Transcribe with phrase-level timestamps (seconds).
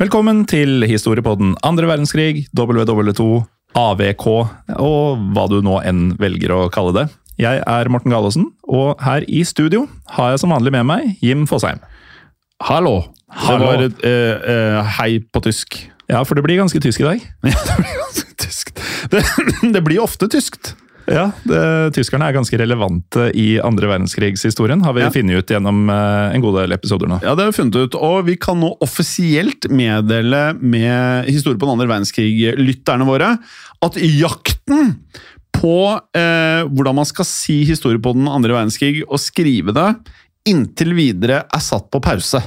[0.00, 3.24] Velkommen til historiepodden andre verdenskrig, WW2,
[3.76, 4.22] AVK
[4.80, 7.02] og hva du nå enn velger å kalle det.
[7.36, 9.82] Jeg er Morten Galaasen, og her i studio
[10.16, 11.82] har jeg som vanlig med meg Jim Fosheim.
[12.64, 13.10] Hallo.
[13.28, 13.60] Hallo.
[13.60, 15.76] Det var uh, eh, hei på tysk.
[16.08, 17.28] Ja, for det blir ganske tysk i dag.
[17.52, 18.80] Ja, det blir ganske tyskt.
[19.12, 19.20] Det,
[19.76, 20.78] det blir ofte tyskt.
[21.10, 21.60] Ja, det,
[21.96, 25.10] Tyskerne er ganske relevante i andre verdenskrigshistorien, har vi Ja.
[25.10, 27.18] funnet ut gjennom eh, en god del episoder nå.
[27.24, 31.66] Ja, det har vi funnet ut, og vi kan nå offisielt meddele med historie på
[31.66, 33.32] den andre verdenskrig-lytterne våre
[33.82, 34.96] at jakten
[35.60, 35.74] på
[36.16, 39.88] eh, hvordan man skal si historie på den andre verdenskrig og skrive det,
[40.48, 42.40] inntil videre er satt på pause.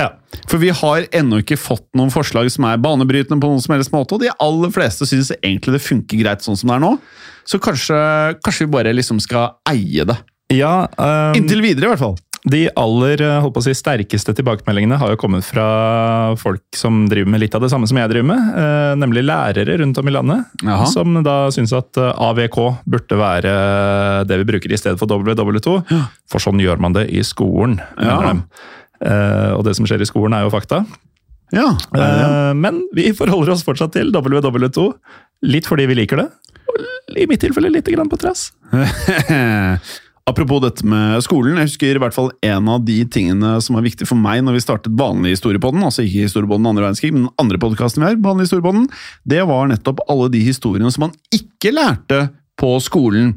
[0.00, 0.08] Ja.
[0.50, 3.92] For vi har ennå ikke fått noen forslag som er banebrytende på noen som helst
[3.94, 6.92] måte, og de aller fleste syns egentlig det funker greit sånn som det er nå.
[7.46, 7.96] Så kanskje,
[8.44, 10.18] kanskje vi bare liksom skal eie det.
[10.52, 12.16] Ja, um, Inntil videre, i hvert fall.
[12.44, 15.64] De aller eh, holdt på å si, sterkeste tilbakemeldingene har jo kommet fra
[16.36, 19.78] folk som driver med litt av det samme som jeg driver med, eh, nemlig lærere
[19.80, 20.50] rundt om i landet.
[20.60, 20.84] Aha.
[20.90, 23.54] Som da syns at eh, AVK burde være
[24.28, 25.78] det vi bruker i stedet for WW2.
[26.28, 28.34] For sånn gjør man det i skolen, Ja.
[29.02, 30.84] Eh, og det som skjer i skolen, er jo fakta.
[31.54, 32.22] Ja, det det?
[32.24, 34.88] Eh, men vi forholder oss fortsatt til WW2.
[35.50, 36.30] Litt fordi vi liker det,
[36.70, 38.48] og i mitt tilfelle litt grann på trass.
[40.24, 43.84] Apropos dette med skolen, jeg husker i hvert fall en av de tingene som var
[43.84, 47.34] viktig for meg når vi startet vanlig historiepodden, altså ikke historiepodden andre verdenskrig, men den
[47.42, 48.86] andre podkasten vi har, vanlig historiepodden,
[49.28, 52.22] det var nettopp alle de historiene som man ikke lærte
[52.60, 53.32] på skolen.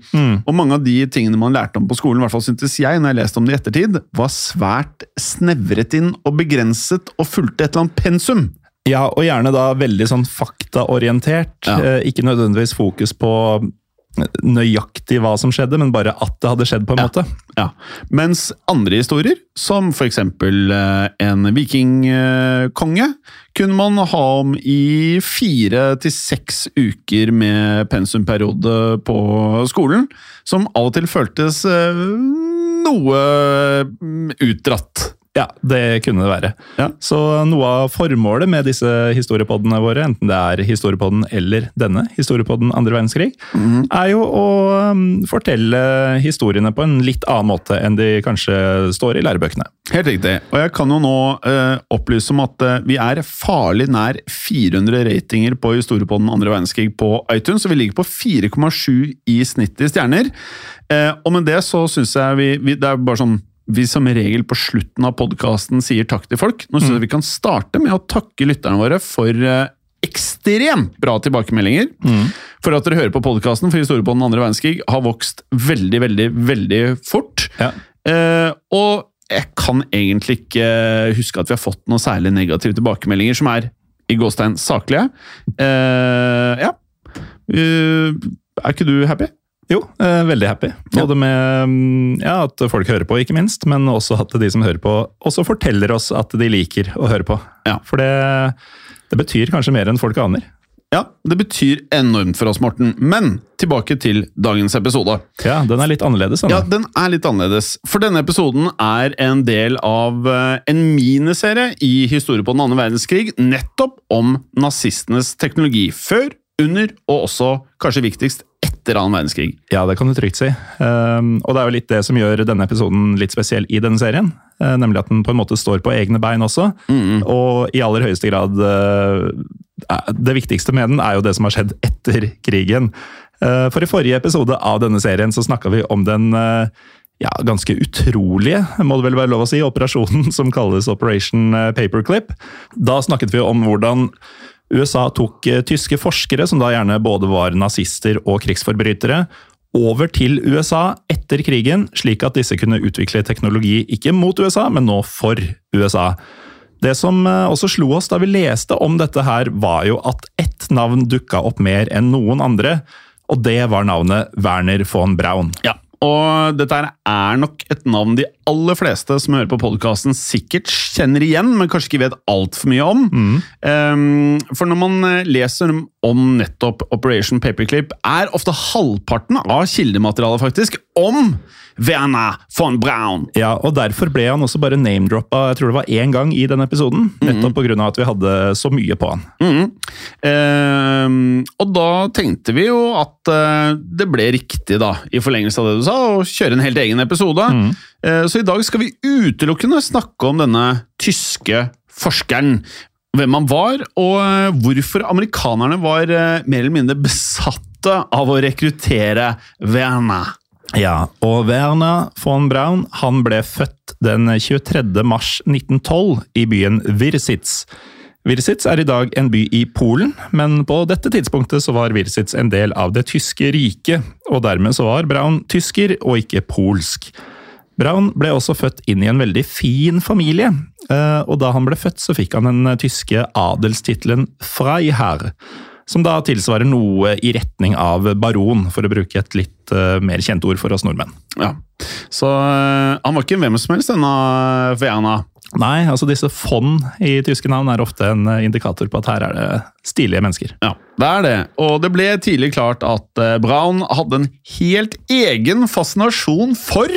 [0.45, 3.01] Og mange av de tingene man lærte om på skolen, i hvert fall syntes jeg,
[3.01, 7.65] når jeg leste om det i ettertid, var svært snevret inn og begrenset og fulgte
[7.65, 8.47] et eller annet pensum.
[8.87, 11.57] Ja, og gjerne da veldig sånn faktaorientert.
[11.67, 11.77] Ja.
[11.81, 13.31] Eh, ikke nødvendigvis fokus på
[14.45, 17.23] nøyaktig hva som skjedde, men bare at det hadde skjedd, på en måte.
[17.57, 17.69] Ja,
[18.13, 23.09] Mens andre historier, som eksempel eh, en vikingkonge,
[23.57, 29.19] kunne man ha om i fire til seks uker med pensumperiode på
[29.69, 30.07] skolen,
[30.47, 32.03] som av og til føltes eh,
[32.87, 33.21] noe
[33.97, 35.11] mm, utdratt.
[35.37, 36.51] Ja, det kunne det være.
[36.79, 36.89] Ja.
[37.03, 42.73] Så noe av formålet med disse historiepoddene våre, enten det er historiepodden eller denne, historiepodden
[42.77, 44.45] andre verdenskrig, er jo å
[44.91, 45.79] um, fortelle
[46.23, 48.57] historiene på en litt annen måte enn de kanskje
[48.97, 49.67] står i lærebøkene.
[49.93, 50.33] Helt riktig.
[50.51, 51.17] Og jeg kan jo nå
[51.47, 56.89] eh, opplyse om at eh, vi er farlig nær 400 ratinger på historiepodden andre verdenskrig
[56.99, 60.31] på iTunes, så vi ligger på 4,7 i snitt i stjerner.
[60.91, 64.07] Eh, og med det så syns jeg vi, vi Det er bare sånn vi som
[64.07, 66.65] regel på slutten av podkasten sier takk til folk.
[66.71, 69.67] Nå syns jeg vi kan starte med å takke lytterne våre for eh,
[70.05, 71.91] ekstremt bra tilbakemeldinger.
[72.63, 76.01] For at dere hører på podkasten, for historien på den andre verdenskrig har vokst veldig,
[76.05, 77.47] veldig, veldig fort.
[77.59, 77.71] Ja.
[78.07, 80.67] Eh, og jeg kan egentlig ikke
[81.17, 83.71] huske at vi har fått noen særlig negative tilbakemeldinger som er
[84.07, 85.09] i gåstein saklige.
[85.59, 86.71] Eh, ja.
[87.47, 88.11] Uh,
[88.59, 89.29] er ikke du happy?
[89.71, 90.71] Jo, eh, veldig happy.
[90.95, 94.63] Både med mm, ja, at folk hører på, ikke minst, men også at de som
[94.63, 94.93] hører på,
[95.27, 97.39] også forteller oss at de liker å høre på.
[97.67, 97.77] Ja.
[97.87, 98.11] For det,
[99.11, 100.45] det betyr kanskje mer enn folk aner.
[100.93, 102.93] Ja, det betyr enormt for oss, Morten.
[102.95, 105.17] Men tilbake til dagens episode.
[105.43, 106.45] Ja, den er litt annerledes.
[106.47, 107.73] Ja, den er litt annerledes.
[107.83, 112.79] For denne episoden er en del av eh, en miniserie i historie på den andre
[112.85, 115.89] verdenskrig, nettopp om nazistenes teknologi.
[115.91, 116.31] Før,
[116.63, 117.51] under og også,
[117.83, 118.46] kanskje viktigst,
[118.87, 119.57] etter annen verdenskrig.
[119.73, 120.47] Ja, det kan du trygt si.
[120.47, 123.99] Ehm, og det er jo litt det som gjør denne episoden litt spesiell i denne
[123.99, 124.31] serien.
[124.63, 126.71] eh, nemlig at den på en måte står på egne bein også.
[127.27, 129.27] Og i aller høyeste grad eh,
[130.15, 132.93] Det viktigste med den er jo det som har skjedd etter krigen.
[133.43, 136.31] Eh, for i forrige episode av denne serien så snakka vi om den
[137.17, 142.29] ja, ganske utrolige, må det vel være lov å si, operasjonen som kalles Operation Paperclip.
[142.77, 144.11] Da snakket vi om hvordan
[144.73, 149.25] USA tok eh, tyske forskere, som da gjerne både var nazister og krigsforbrytere,
[149.77, 154.87] over til USA etter krigen, slik at disse kunne utvikle teknologi ikke mot USA, men
[154.89, 155.39] nå for
[155.75, 156.13] USA.
[156.83, 160.27] Det som eh, også slo oss da vi leste om dette her, var jo at
[160.41, 162.79] ett navn dukka opp mer enn noen andre,
[163.31, 165.51] og det var navnet Werner von Braun.
[165.67, 170.69] Ja, og dette er nok et navn de aller fleste som hører på podkasten sikkert
[170.69, 173.07] kjenner igjen, men kanskje ikke vet altfor mye om.
[173.65, 175.73] Um, for når man leser
[176.07, 181.35] om nettopp Operation Paperclip, er ofte halvparten av kildematerialet faktisk om
[181.77, 183.27] Werner von Braun.
[183.37, 186.47] Ja, og Derfor ble han også bare name-droppa jeg tror det var én gang i
[186.49, 187.11] den episoden.
[187.21, 189.25] Nettopp på grunn av at vi hadde så mye på han.
[189.43, 189.67] Mhm.
[190.25, 191.17] eh,
[191.61, 195.77] og da tenkte vi jo at eh, det ble riktig, da, i forlengelse av det
[195.79, 197.45] du sa, å kjøre en helt egen episode.
[198.03, 200.65] Eh, så i dag skal vi utelukkende snakke om denne
[201.01, 201.67] tyske
[201.97, 202.61] forskeren.
[203.17, 208.37] Hvem han var, og eh, hvorfor amerikanerne var eh, mer eller mindre besatte av å
[208.43, 209.31] rekruttere
[209.63, 210.35] Werner.
[210.77, 214.83] Ja, og Werner von Braun han ble født den 23.
[215.07, 217.63] mars 1912 i byen Virsitz.
[218.27, 222.35] Virsitz er i dag en by i Polen, men på dette tidspunktet så var Virsitz
[222.35, 227.09] en del av det tyske riket, og dermed så var Braun tysker og ikke polsk.
[227.79, 230.51] Braun ble også født inn i en veldig fin familie,
[230.91, 235.33] og da han ble født så fikk han den tyske adelstittelen Freiherr,
[235.87, 240.23] som da tilsvarer noe i retning av baron, for å bruke et litt eh, mer
[240.23, 241.13] kjent ord for oss nordmenn.
[241.39, 241.53] Ja.
[242.11, 244.13] Så eh, han var ikke hvem som helst, denne
[244.79, 245.21] Fiana?
[245.55, 249.27] Nei, altså disse fond i tyske navn er ofte en eh, indikator på at her
[249.29, 249.47] er det
[249.87, 250.57] stilige mennesker.
[250.63, 251.37] Ja, det er det.
[251.63, 256.91] Og det ble tidlig klart at eh, Braun hadde en helt egen fascinasjon for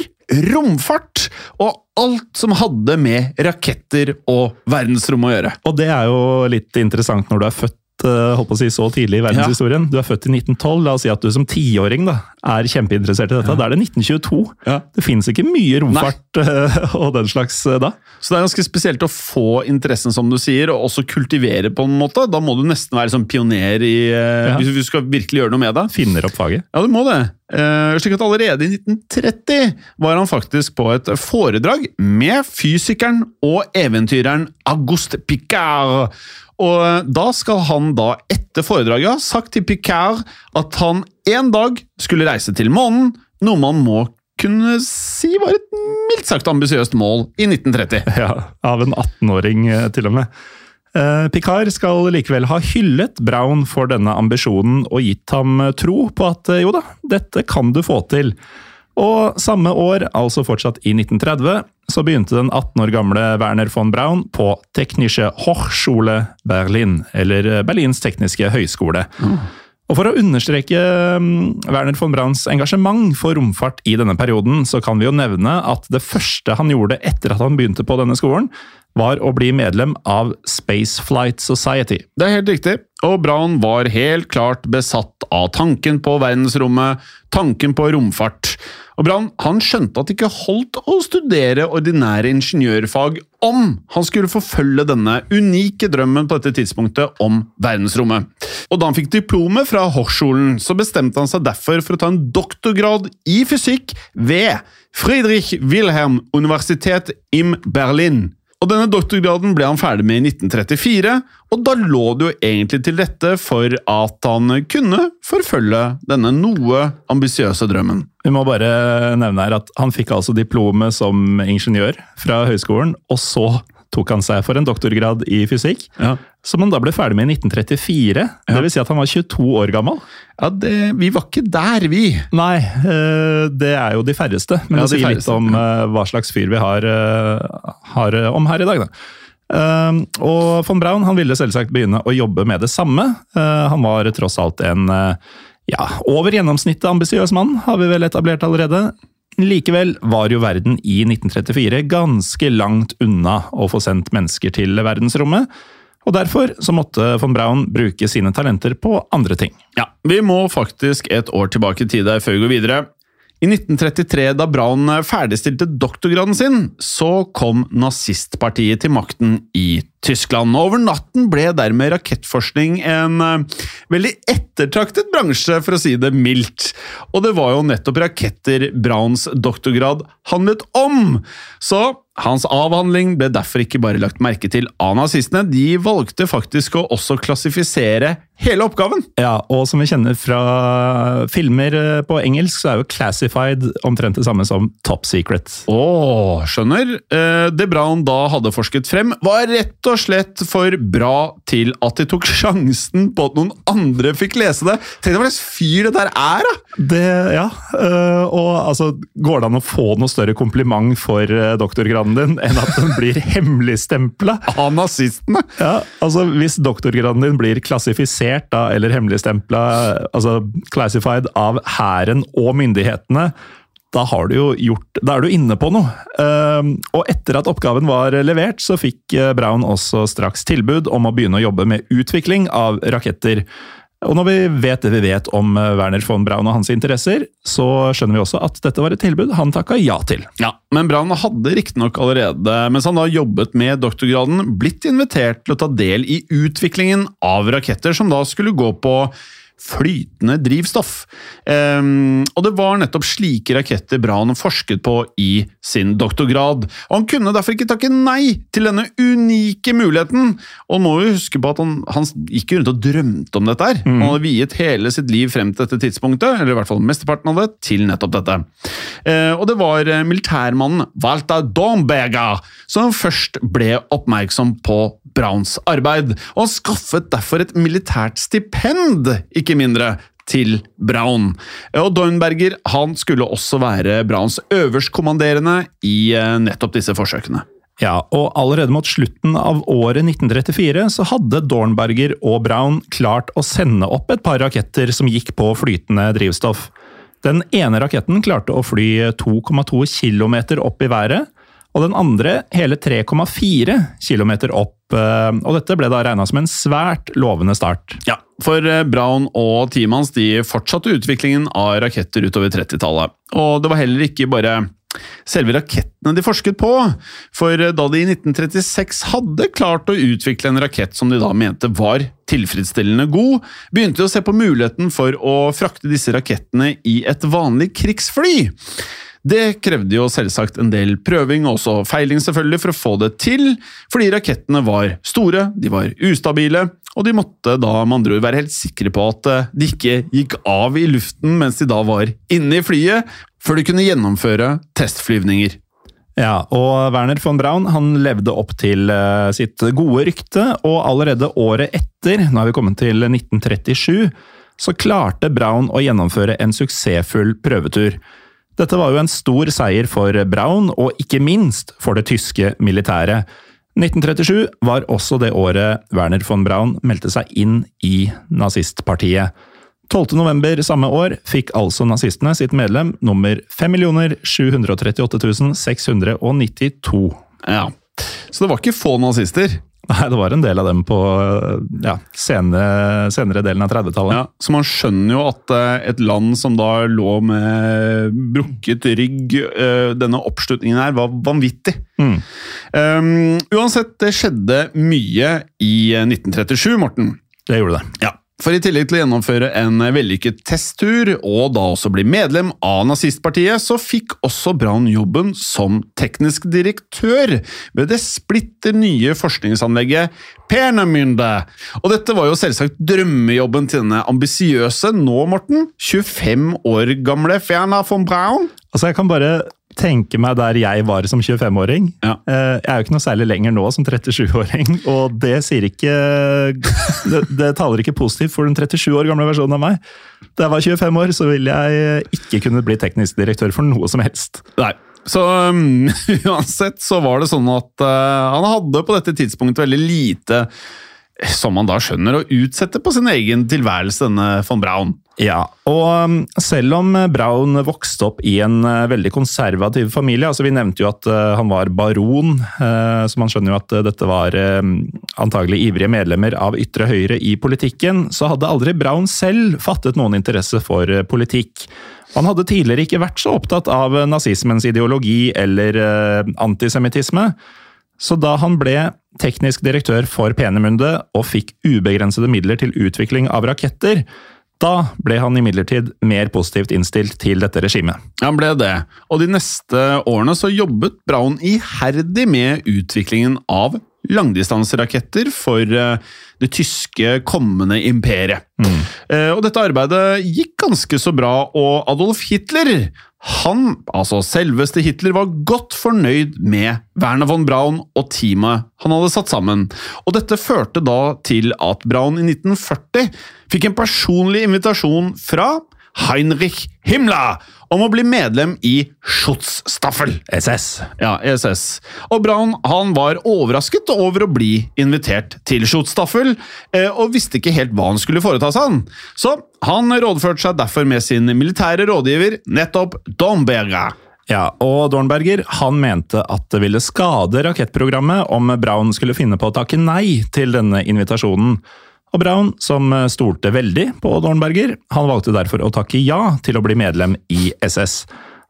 [0.50, 1.27] romfart
[1.61, 5.53] og alt som hadde med raketter og verdensrom å gjøre.
[5.69, 8.69] Og det er jo litt interessant når du er født eh, holdt på å si,
[8.73, 9.88] så tidlig i verdenshistorien.
[9.93, 10.85] Du er født i 1912.
[10.87, 13.56] La oss si at du som tiåring er kjempeinteressert i dette.
[13.59, 14.41] Da er det 1922.
[14.69, 14.79] Ja.
[14.97, 16.69] Det fins ikke mye romfart Nei.
[17.03, 17.93] og den slags eh, da.
[18.21, 21.85] Så det er ganske spesielt å få interessen, som du sier, og også kultivere på
[21.88, 22.25] en måte.
[22.31, 24.56] Da må du nesten være sånn pioner i eh, Ja.
[24.61, 25.87] Hvis du skal virkelig gjøre noe med det.
[25.93, 26.65] Finner opp faget.
[26.73, 27.21] Ja, du må det.
[27.50, 33.64] Eh, slik at allerede i 1930 var han faktisk på et foredrag med fysikeren og
[33.75, 36.14] eventyreren Auguste Picard.
[36.61, 40.23] Og eh, da skal han da etter foredraget ha sagt til Picard
[40.58, 43.12] at han en dag skulle reise til månen,
[43.43, 44.05] noe man må
[44.41, 48.06] kunne si var et mildt sagt ambisiøst mål i 1930.
[48.23, 48.31] Ja,
[48.64, 50.41] Av en 18-åring eh, til og med.
[50.91, 56.09] Eh, Picard skal likevel ha hyllet Brown for denne ambisjonen og gitt ham eh, tro
[56.11, 56.83] på at eh, jo da,
[57.13, 58.35] dette kan du få til.
[58.99, 63.95] Og samme år, altså fortsatt i 1930, så begynte den 18 år gamle Werner von
[63.95, 69.07] Braun på Technische Hochschule Berlin, eller Berlins tekniske høyskole.
[69.91, 70.79] Og For å understreke
[71.19, 75.57] mm, Werner von Brauns engasjement for romfart i denne perioden, så kan vi jo nevne
[75.67, 78.51] at det første han gjorde etter at han begynte på denne skolen,
[78.99, 82.01] var å bli medlem av Spaceflight Society.
[82.19, 82.77] Det er helt riktig,
[83.07, 87.01] og Braun var helt klart besatt av tanken på verdensrommet,
[87.33, 88.57] tanken på romfart.
[89.01, 94.29] Og Braun han skjønte at det ikke holdt å studere ordinære ingeniørfag om han skulle
[94.29, 98.29] forfølge denne unike drømmen på dette tidspunktet om verdensrommet.
[98.69, 102.11] Og da han fikk diplomet fra Hochschulen, så bestemte han seg derfor for å ta
[102.13, 104.61] en doktorgrad i fysikk ved
[104.93, 108.35] Friedrich Wilhelm Universitet im Berlin.
[108.61, 111.15] Og denne doktorgraden ble han ferdig med i 1934,
[111.51, 115.81] og da lå det jo egentlig til rette for at han kunne forfølge
[116.11, 118.05] denne noe ambisiøse drømmen.
[118.21, 123.23] Vi må bare nevne her at Han fikk altså diplomet som ingeniør fra høyskolen, og
[123.23, 123.47] så
[123.95, 126.17] tok han seg for en doktorgrad i fysikk, Ja.
[126.47, 128.25] Som han da ble ferdig med i 1934.
[128.49, 129.99] Det vil si at han var 22 år gammel.
[130.41, 132.05] Ja, det, Vi var ikke der, vi.
[132.37, 136.07] Nei, eh, det er jo de færreste, men Ja, det sier litt om eh, hva
[136.09, 138.87] slags fyr vi har, eh, har om her i dag.
[138.87, 138.91] Da.
[140.23, 143.09] Og von Braun han ville selvsagt begynne å jobbe med det samme.
[143.35, 145.31] Han var tross alt en eh,
[145.71, 148.91] ja, over gjennomsnittet ambisiøs mann, har vi vel etablert allerede.
[149.41, 155.50] Likevel var jo verden i 1934 ganske langt unna å få sendt mennesker til verdensrommet.
[156.11, 159.55] Og derfor så måtte von Braun bruke sine talenter på andre ting.
[159.79, 162.87] Ja, Vi må faktisk et år tilbake i tid der før vi går videre.
[163.40, 170.52] I 1933, da Braun ferdigstilte doktorgraden sin, så kom nazistpartiet til makten i Tyskland.
[170.52, 173.64] Og over natten ble dermed rakettforskning en eh,
[173.95, 176.75] veldig ettertraktet bransje, for å si det mildt.
[177.14, 181.23] Og det var jo nettopp raketter Brauns doktorgrad handlet om.
[181.64, 181.81] Så
[182.25, 186.87] hans avhandling ble derfor ikke bare lagt merke til av nazistene, de valgte faktisk å
[186.93, 189.02] også klassifisere hele oppgaven!
[189.20, 190.40] Ja, og som vi kjenner fra
[191.32, 195.50] filmer eh, på engelsk, så er jo classified omtrent det samme som top secret.
[195.70, 196.94] Å, skjønner.
[197.12, 202.00] Eh, Det Brown da hadde forsket frem, var rett og slett for bra til at
[202.00, 204.78] de tok sjansen på at noen andre fikk lese det.
[205.04, 206.56] Tenk hva slags fyr det der er, da!
[206.90, 207.04] Det,
[207.35, 211.28] ja, øh, og altså, går det an å få noe større kompliment for
[211.61, 214.38] doktorgraden din enn at den blir hemmeligstempla?
[214.56, 215.42] Av nazistene!
[215.61, 219.63] Ja, altså Hvis doktorgraden din blir klassifisert da, eller hemmeligstempla,
[220.13, 220.41] altså
[220.75, 223.31] classified av hæren og myndighetene,
[223.91, 225.91] da, du jo gjort, da er du inne på noe.
[226.23, 231.09] Ehm, og etter at oppgaven var levert, så fikk eh, Brown også straks tilbud om
[231.09, 233.43] å begynne å jobbe med utvikling av raketter.
[234.09, 237.26] Og når vi vet det vi vet om eh, Werner von Braun og hans interesser,
[237.45, 237.66] så
[237.97, 240.25] skjønner vi også at dette var et tilbud han takka ja til.
[240.40, 245.57] Ja, Men Braun hadde riktignok allerede, mens han da jobbet med doktorgraden, blitt invitert til
[245.57, 248.95] å ta del i utviklingen av raketter som da skulle gå på
[249.61, 251.05] flytende drivstoff.
[251.45, 256.67] Um, og det var nettopp slike raketter Braun forsket på i sin doktorgrad.
[256.88, 260.35] Og han kunne derfor ikke takke nei til denne unike muligheten.
[260.71, 263.83] Og må jo huske på at han, han gikk rundt og drømte om dette her.
[263.87, 267.33] Han hadde viet hele sitt liv frem til dette tidspunktet, eller i hvert fall mesteparten
[267.33, 268.40] av det, til nettopp dette.
[269.05, 272.40] Uh, og det var eh, militærmannen Walter Domberger
[272.71, 274.79] som først ble oppmerksom på
[275.17, 279.97] Browns arbeid, og han skaffet derfor et militært stipend, ikke mindre,
[280.31, 281.33] til Brown.
[281.79, 287.43] Og Dornberger han skulle også være Browns øverstkommanderende i eh, nettopp disse forsøkene.
[287.81, 293.45] Ja, og allerede mot slutten av året 1934 så hadde Dornberger og Brown klart å
[293.47, 296.69] sende opp et par raketter som gikk på flytende drivstoff.
[297.25, 301.33] Den ene raketten klarte å fly 2,2 km opp i været,
[301.71, 304.77] og den andre hele 3,4 km opp.
[304.97, 307.95] eh, Og dette ble da regna som en svært lovende start.
[308.09, 313.15] Ja, for eh, Brown og teamet hans fortsatte utviklingen av raketter utover 30-tallet.
[313.39, 314.59] Og det var heller ikke bare
[315.29, 316.71] selve rakettene de forsket på,
[317.37, 321.31] for eh, da de i 1936 hadde klart å utvikle en rakett som de da
[321.37, 326.73] mente var tilfredsstillende god, begynte de å se på muligheten for å frakte disse rakettene
[326.83, 328.50] i et vanlig krigsfly.
[329.21, 333.11] Det krevde jo selvsagt en del prøving og også feiling selvfølgelig for å få det
[333.21, 333.50] til,
[333.93, 338.41] fordi rakettene var store, de var ustabile, og de måtte da med andre ord være
[338.41, 342.11] helt sikre på at eh, de ikke gikk av i luften mens de da var
[342.33, 343.09] inne i flyet,
[343.41, 345.61] før de kunne gjennomføre testflyvninger.
[346.19, 351.31] Ja, og Werner von Braun han levde opp til eh, sitt gode rykte, og allerede
[351.39, 354.11] året etter, nå er vi kommet til 1937,
[354.61, 357.97] så klarte Braun å gjennomføre en suksessfull prøvetur.
[358.59, 363.28] Dette var jo en stor seier for Braun, og ikke minst for det tyske militæret.
[363.78, 369.30] 1937 var også det året Werner von Braun meldte seg inn i nazistpartiet.
[369.90, 370.14] 12.
[370.19, 373.75] november samme år fikk altså nazistene sitt medlem nummer 5
[374.23, 377.00] 738 692.
[377.49, 377.71] Ja,
[378.30, 379.59] Så det var ikke få nazister.
[379.90, 380.97] Nei, det var en del av dem på
[381.82, 384.14] ja, senere, senere delen av 30-tallet.
[384.14, 389.35] Ja, så man skjønner jo at eh, et land som da lå med brukket rygg,
[389.35, 391.75] eh, denne oppslutningen her, var vanvittig.
[392.00, 392.16] Mm.
[392.76, 393.11] Um,
[393.56, 397.16] uansett, det skjedde mye i eh, 1937, Morten.
[397.50, 398.06] Det gjorde det.
[398.06, 402.52] Ja, for i tillegg til å gjennomføre en vellykket testtur, og da også bli medlem
[402.64, 407.38] av nazistpartiet, så fikk også Braun jobben som teknisk direktør
[407.76, 410.16] ved det splitter nye forskningsanlegget
[410.50, 411.28] Pernemünde.
[411.82, 417.85] Og dette var jo selvsagt drømmejobben til denne ambisiøse, nå Morten, 25 år gamle Ferna
[417.87, 418.50] von Braun.
[418.73, 419.35] Altså, jeg kan bare
[419.81, 421.89] tenke meg der jeg var som 25-åring.
[422.05, 422.15] Ja.
[422.29, 425.95] Eh, Jeg er jo ikke noe særlig lenger nå som 37-åring, og det sier ikke
[427.11, 429.81] det, det taler ikke positivt for den 37 år gamle versjonen av meg.
[430.37, 433.89] Da jeg var 25 år, så ville jeg ikke kunne bli teknisk direktør for noe
[433.91, 434.43] som helst.
[434.61, 434.73] Nei.
[435.09, 435.89] Så um,
[436.29, 440.43] uansett så var det sånn at uh, han hadde på dette tidspunktet veldig lite,
[441.37, 444.93] som man da skjønner, å utsette på sin egen tilværelse, denne von Braun.
[445.21, 450.47] Ja, og um, selv om Braun vokste opp i en uh, veldig konservativ familie, altså
[450.47, 454.09] vi nevnte jo at uh, han var baron, uh, så man skjønner jo at dette
[454.09, 454.65] var uh,
[455.21, 460.17] antagelig ivrige medlemmer av ytre høyre i politikken, så hadde aldri Braun selv fattet noen
[460.17, 461.69] interesse for politikk.
[462.17, 465.77] Han hadde tidligere ikke vært så opptatt av nazismens ideologi eller
[466.41, 467.29] antisemittisme,
[468.00, 468.89] så da han ble
[469.21, 474.07] teknisk direktør for Penemunde og fikk ubegrensede midler til utvikling av raketter,
[474.61, 477.97] da ble han imidlertid mer positivt innstilt til dette regimet.
[478.21, 478.75] Han ble det,
[479.09, 483.79] og de neste årene så jobbet Braun iherdig med utviklingen av
[484.12, 488.47] langdistanseraketter for eh, det tyske kommende imperiet.
[488.61, 488.79] Mm.
[489.37, 492.88] Og dette arbeidet gikk ganske så bra, og Adolf Hitler
[493.21, 499.11] han, altså selveste Hitler, var godt fornøyd med Werner von Braun og teamet han hadde
[499.12, 499.67] satt sammen.
[500.07, 503.11] Og dette førte da til at Braun i 1940
[503.52, 505.59] fikk en personlig invitasjon fra
[506.07, 510.17] Heinrich Himmler om å bli medlem i Schutzstaffel.
[510.35, 510.83] SS.
[510.99, 511.81] Ja, SS.
[512.11, 516.35] Og Braun han var overrasket over å bli invitert til Schutzstaffel,
[516.75, 518.61] eh, og visste ikke helt hva han skulle foreta seg.
[518.61, 518.83] han.
[519.17, 523.95] Så han rådførte seg derfor med sin militære rådgiver, nettopp Domberger.
[524.31, 529.50] Ja, og Dornberger han mente at det ville skade rakettprogrammet om Braun skulle finne på
[529.50, 531.59] å takke nei til denne invitasjonen.
[532.11, 536.64] Og Braun, som stolte veldig på Dornberger, han valgte derfor å takke ja til å
[536.64, 538.02] bli medlem i SS.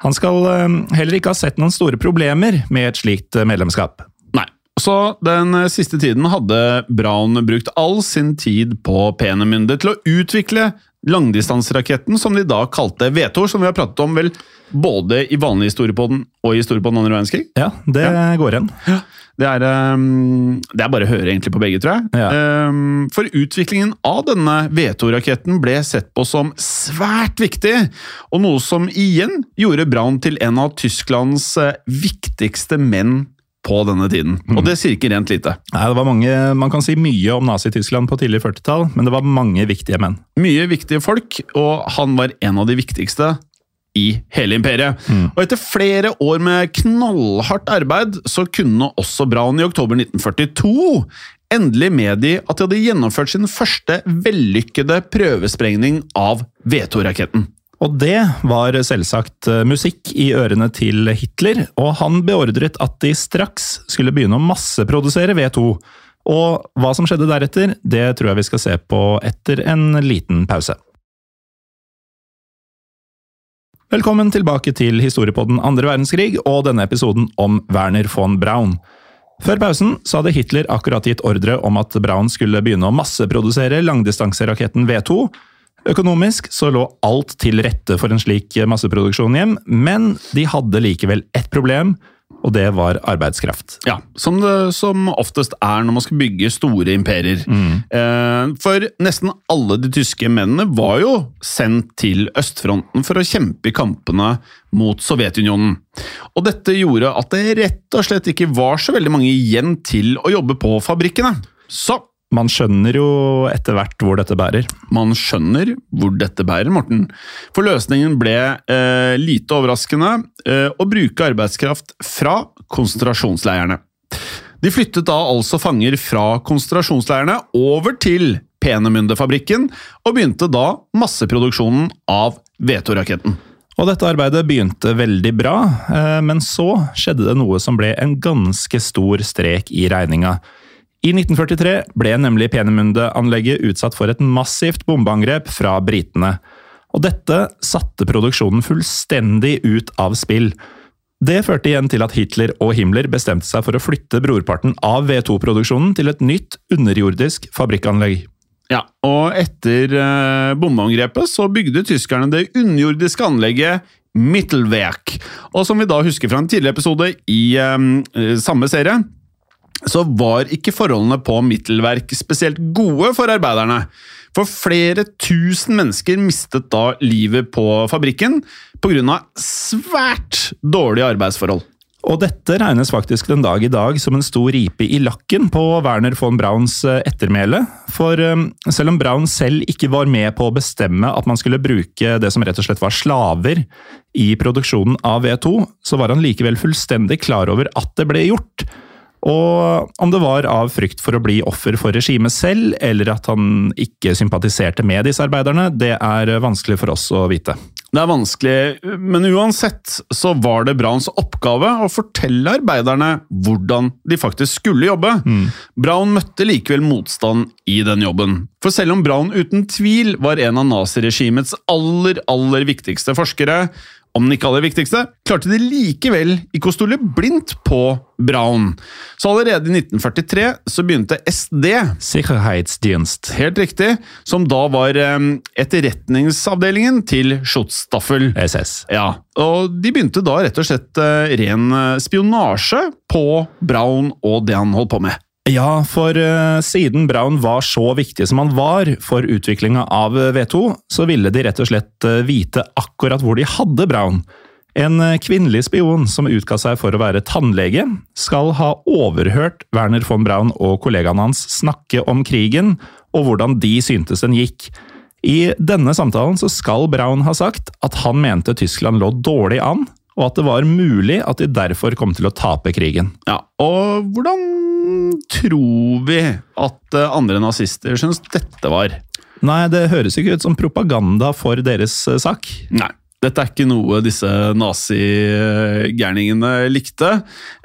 [0.02, 4.00] Han skal eh, heller ikke ha sett noen store problemer med et slikt eh, medlemskap.
[4.36, 4.46] Nei.
[4.80, 9.98] Så den eh, siste tiden hadde Braun brukt all sin tid på Peenemünde til å
[10.08, 10.70] utvikle
[11.08, 14.30] langdistanseraketten som de da kalte V2, som vi har pratet om vel
[14.70, 17.46] både i vanlig historiepodden og i historiepodden andre verdenskrig.
[17.58, 18.06] Ja, det
[18.38, 18.70] går igjen.
[19.40, 19.62] Det er,
[19.94, 22.20] um, det er bare å høre egentlig på begge, tror jeg.
[22.20, 22.28] Ja.
[22.68, 27.72] Um, For utviklingen av denne V2-raketten ble sett på som svært viktig,
[28.30, 33.22] og noe som igjen gjorde Braun til en av Tysklands eh, viktigste menn
[33.66, 34.38] på denne tiden.
[34.56, 35.52] Og det sier ikke rent lite.
[35.74, 39.12] Nei, det var mange, Man kan si mye om Nazi-Tyskland på tidlig 40-tall, men det
[39.14, 40.16] var mange viktige menn.
[40.40, 43.34] Mye viktige folk, og han var en av de viktigste
[43.98, 45.00] i hele imperiet.
[45.34, 51.04] Og etter flere år med knallhardt arbeid, så kunne også Braun i oktober 1942
[51.50, 57.48] endelig medgi at de hadde gjennomført sin første vellykkede prøvesprengning av V2-raketten.
[57.80, 63.14] Og det var selvsagt eh, musikk i ørene til Hitler, og han beordret at de
[63.16, 65.64] straks skulle begynne å masseprodusere V2.
[66.28, 70.44] Og hva som skjedde deretter, det tror jeg vi skal se på etter en liten
[70.50, 70.76] pause.
[73.90, 78.76] Velkommen tilbake til historiepodden andre verdenskrig og denne episoden om Werner von Braun.
[79.40, 83.80] Før pausen så hadde Hitler akkurat gitt ordre om at Braun skulle begynne å masseprodusere
[83.82, 85.24] langdistanseraketten V2.
[85.88, 91.24] Økonomisk så lå alt til rette for en slik masseproduksjon hjem, men de hadde likevel
[91.36, 91.94] ett problem,
[92.40, 93.78] og det var arbeidskraft.
[93.88, 97.42] Ja, som det som oftest er når man skal bygge store imperier.
[97.44, 98.54] Mm.
[98.62, 101.14] For nesten alle de tyske mennene var jo
[101.44, 104.34] sendt til østfronten for å kjempe i kampene
[104.76, 105.76] mot Sovjetunionen.
[106.32, 110.16] Og dette gjorde at det rett og slett ikke var så veldig mange igjen til
[110.22, 111.34] å jobbe på fabrikkene.
[111.70, 111.98] Så
[112.34, 113.06] Man skjønner jo
[113.50, 114.68] etter hvert hvor dette bærer.
[114.94, 117.08] man skjønner hvor dette bærer, Morten.
[117.56, 118.36] For løsningen ble
[118.70, 120.12] eh, lite overraskende
[120.46, 123.80] eh, å bruke arbeidskraft fra konsentrasjonsleirene.
[124.60, 129.70] De flyttet da altså fanger fra konsentrasjonsleirene over til Peenemünde-fabrikken,
[130.04, 130.66] og begynte da
[131.00, 133.38] masseproduksjonen av V2-raketten.
[133.80, 135.56] Og dette arbeidet begynte veldig bra,
[135.88, 140.36] eh, men så skjedde det noe som ble en ganske stor strek i regninga.
[141.00, 146.34] I 1943 ble nemlig Penemunde-anlegget utsatt for et massivt bombeangrep fra britene.
[146.92, 150.50] Og dette satte produksjonen fullstendig ut av spill.
[151.24, 155.08] Det førte igjen til at Hitler og Himmler bestemte seg for å flytte brorparten av
[155.08, 158.26] V2-produksjonen til et nytt underjordisk fabrikkanlegg.
[158.70, 165.16] Ja, og etter eh, bombeangrepet så bygde tyskerne det underjordiske anlegget Mittelwerk.
[165.54, 169.00] Og som vi da husker fra en tidligere episode i eh, samme serie,
[169.88, 173.84] så var ikke forholdene på Mittelverk spesielt gode for arbeiderne.
[174.36, 178.40] For flere tusen mennesker mistet da livet på fabrikken
[178.80, 179.20] pga.
[179.36, 181.64] svært dårlige arbeidsforhold.
[182.08, 185.62] Og dette regnes faktisk den dag i dag som en stor ripe i lakken på
[185.84, 187.60] Werner von Brauns eh, ettermæle.
[187.92, 191.60] For eh, selv om Braun selv ikke var med på å bestemme at man skulle
[191.60, 193.66] bruke det som rett og slett var slaver
[194.16, 195.52] i produksjonen av V2,
[195.84, 198.64] så var han likevel fullstendig klar over at det ble gjort.
[199.28, 203.28] Og om det var av frykt for å bli offer for regimet selv, eller at
[203.28, 207.56] han ikke sympatiserte med disse arbeiderne, det er vanskelig for oss å vite.
[207.90, 208.58] Det er vanskelig,
[209.02, 213.08] men uansett så var det Brauns oppgave å fortelle arbeiderne
[213.42, 215.10] hvordan de faktisk skulle jobbe.
[215.74, 218.44] Braun møtte likevel motstand i den jobben.
[218.62, 223.64] For selv om Braun uten tvil var en av naziregimets aller, aller viktigste forskere,
[224.16, 227.82] om den ikke aller viktigste, klarte de likevel ikke å stole blindt på
[228.20, 228.72] Braun.
[229.20, 231.68] Så allerede i 1943 så begynte SD
[232.02, 233.32] Sikkerhetsdienst.
[233.38, 233.94] Helt riktig,
[234.28, 235.18] som da var eh,
[235.60, 238.32] etterretningsavdelingen til Schutzstaffel.
[238.40, 238.84] SS.
[238.92, 243.26] Ja, og de begynte da rett og slett eh, ren eh, spionasje på
[243.62, 245.29] Braun og det han holdt på med.
[245.50, 250.30] Ja, for eh, siden Braun var så viktig som han var for utviklinga av eh,
[250.36, 250.60] V2,
[250.92, 254.22] så ville de rett og slett eh, vite akkurat hvor de hadde Braun.
[254.78, 257.82] En kvinnelig spion som utga seg for å være tannlege,
[258.14, 262.76] skal ha overhørt Werner von Braun og kollegaene hans snakke om krigen
[263.10, 264.68] og hvordan de syntes den gikk.
[265.26, 269.88] I denne samtalen så skal Braun ha sagt at han mente Tyskland lå dårlig an,
[270.20, 273.14] og at det var mulig at de derfor kom til å tape krigen.
[273.28, 274.46] Ja, Og hvordan
[275.32, 276.20] tror vi
[276.60, 278.98] at eh, andre nazister syns dette var?
[279.40, 282.48] Nei, det høres ikke ut som propaganda for deres eh, sak.
[282.70, 282.90] Nei.
[283.20, 284.24] Dette er ikke noe disse
[284.56, 287.10] nazigærningene likte.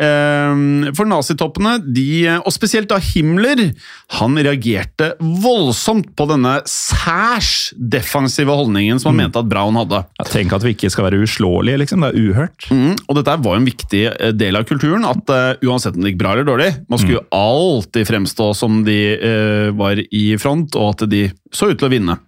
[0.04, 3.70] Ehm, For nazitoppene, de, og spesielt da Himmler,
[4.18, 10.04] han reagerte voldsomt på denne særs defensive holdningen som han mente at Braun hadde.
[10.20, 12.04] Jeg tenk at vi ikke skal være uslåelige, liksom.
[12.04, 12.68] Det er uhørt.
[12.76, 16.12] Mm, og dette var en viktig eh, del av kulturen, at eh, uansett om det
[16.12, 20.76] gikk bra eller dårlig, man skulle jo alltid fremstå som de eh, var i front,
[20.76, 22.20] og at de så ut til å vinne.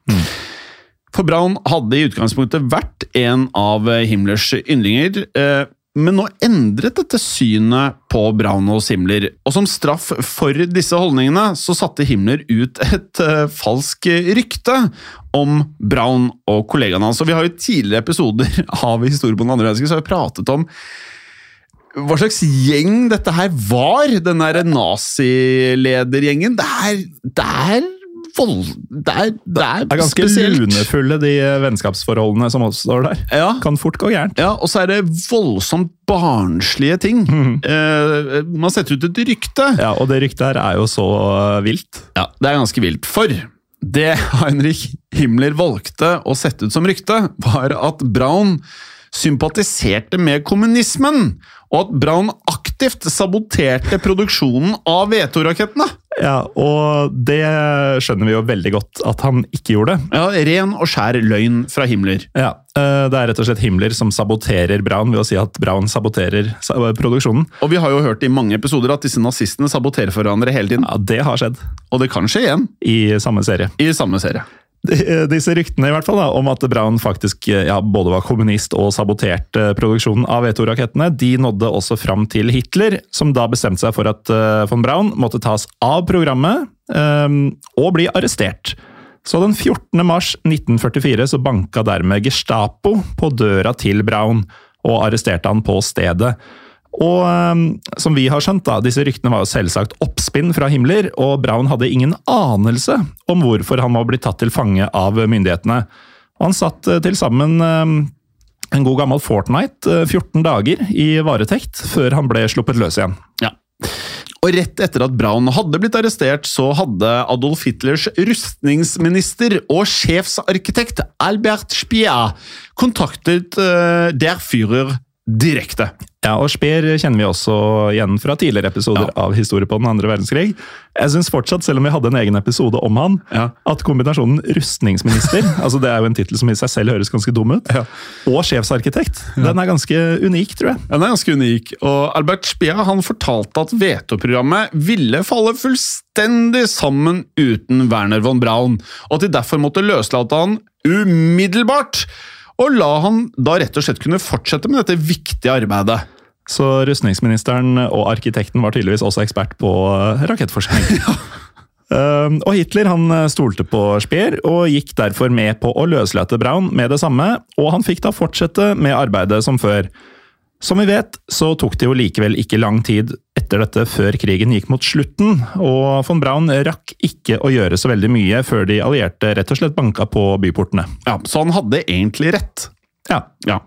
[1.17, 5.63] For Braun hadde i utgangspunktet vært en av eh, Himmlers yndlinger, eh,
[5.97, 11.55] men nå endret dette synet på Braun og Himmler, og som straff for disse holdningene
[11.57, 14.05] så satte Himmler ut et uh, falsk
[14.37, 14.75] rykte
[15.33, 17.23] om Braun og kollegaene hans.
[17.23, 20.11] Og vi har jo tidligere episoder av Historie på den andre verdenskrig så har vi
[20.11, 20.69] pratet om
[21.97, 26.59] hva slags gjeng dette her var, den der naziledergjengen.
[26.59, 27.87] Det er, det er
[28.37, 28.63] vold...
[28.87, 30.59] Det er, det er, Det er ganske spesielt.
[30.61, 33.23] lunefulle, de eh, vennskapsforholdene som også står der.
[33.33, 34.37] Ja, Kan fort gå gærent.
[34.39, 37.25] ja, og så er det voldsomt barnslige ting.
[37.67, 39.65] Eh, man setter ut et rykte.
[39.81, 41.05] Ja, og det ryktet her er jo så
[41.57, 42.03] eh, vilt.
[42.17, 43.05] Ja, det er ganske vilt.
[43.09, 43.27] For
[43.83, 48.57] det Heinrich Himmler valgte å sette ut som rykte, var at Braun
[49.17, 51.37] sympatiserte med kommunismen,
[51.73, 52.29] og at Braun
[52.77, 55.87] aktivt saboterte produksjonen av V2-rakettene.
[56.21, 57.43] Ja, og det
[58.01, 59.95] skjønner vi jo veldig godt at han ikke gjorde.
[60.13, 62.25] Ja, Ren og skjær løgn fra Himmler.
[62.37, 65.53] Ja, eh, Det er rett og slett Himmler som saboterer Braun ved å si at
[65.61, 66.53] Braun saboterer
[66.97, 67.45] produksjonen.
[67.61, 70.67] Og vi har jo hørt i mange episoder at disse nazistene saboterer for hverandre hele
[70.69, 70.85] tiden.
[70.89, 71.57] Ja, Det har skjedd
[71.91, 73.69] Og det kan skje igjen i samme serie.
[73.79, 74.43] i samme serie.
[75.33, 78.75] Disse ryktene i hvert fall da, om at Brown faktisk eh, ja, både var kommunist
[78.77, 83.95] og saboterte produksjonen av V2-rakettene, de nådde også fram til Hitler, som da bestemte seg
[83.97, 87.41] for at eh, von Braun måtte tas av programmet um,
[87.79, 88.75] og bli arrestert.
[89.27, 90.05] Så den 14.
[90.07, 94.45] mars 1944 så banka dermed Gestapo på døra til Braun
[94.87, 96.37] og arresterte han på stedet.
[97.03, 97.63] Og um,
[98.01, 101.69] som vi har skjønt, da, disse ryktene var jo selvsagt oppspinn fra Himmler, og Braun
[101.69, 102.97] hadde ingen anelse
[103.29, 105.83] om hvorfor han var blitt tatt til fange av myndighetene.
[106.39, 107.99] Og han satt uh, til sammen um,
[108.73, 113.13] en god gammel fortnight, uh, 14 dager, i varetekt, før han ble sluppet løs igjen.
[113.45, 113.53] Ja.
[114.41, 121.03] Og rett etter at Braun hadde blitt arrestert, så hadde Adolf Hitlers rustningsminister og sjefsarkitekt
[121.21, 122.31] Albert Spia
[122.77, 125.89] kontaktet uh, der Führer direkte.
[126.25, 127.53] Ja, og Speer kjenner vi også
[127.93, 129.23] igjen fra tidligere episoder Ja.
[129.27, 130.55] av Historie på den andre verdenskrig.
[130.97, 133.49] Jeg syns fortsatt, selv om vi hadde en egen episode om han, Ja.
[133.65, 137.31] at kombinasjonen rustningsminister, altså det er jo en tittel som i seg selv høres ganske
[137.33, 137.83] dum ut, Ja.
[138.25, 140.87] og sjefsarkitekt, den er ganske unik, tror jeg.
[140.89, 147.25] Den er ganske unik, og Albert Speer han fortalte at Veto-programmet ville falle fullstendig sammen
[147.37, 148.79] uten Werner von Braun,
[149.11, 152.05] og at de derfor måtte løslate han umiddelbart,
[152.57, 155.99] og la han da rett og slett kunne fortsette med dette viktige arbeidet.
[156.47, 161.03] Så rustningsministeren og arkitekten var tydeligvis også ekspert på eh, rakettforskning.
[161.87, 166.65] Um, og Hitler han stolte på Speer og gikk derfor med på å løslate Braun
[166.75, 169.87] med det samme, og han fikk da fortsette med arbeidet som før.
[170.59, 174.55] Som vi vet, så tok det jo likevel ikke lang tid etter dette før krigen
[174.55, 178.79] gikk mot slutten, og von Braun rakk ikke å gjøre så veldig mye før de
[178.81, 180.87] allierte rett og slett banka på byportene.
[181.05, 182.69] Ja, Så han hadde egentlig rett.
[183.09, 183.61] Ja, Ja.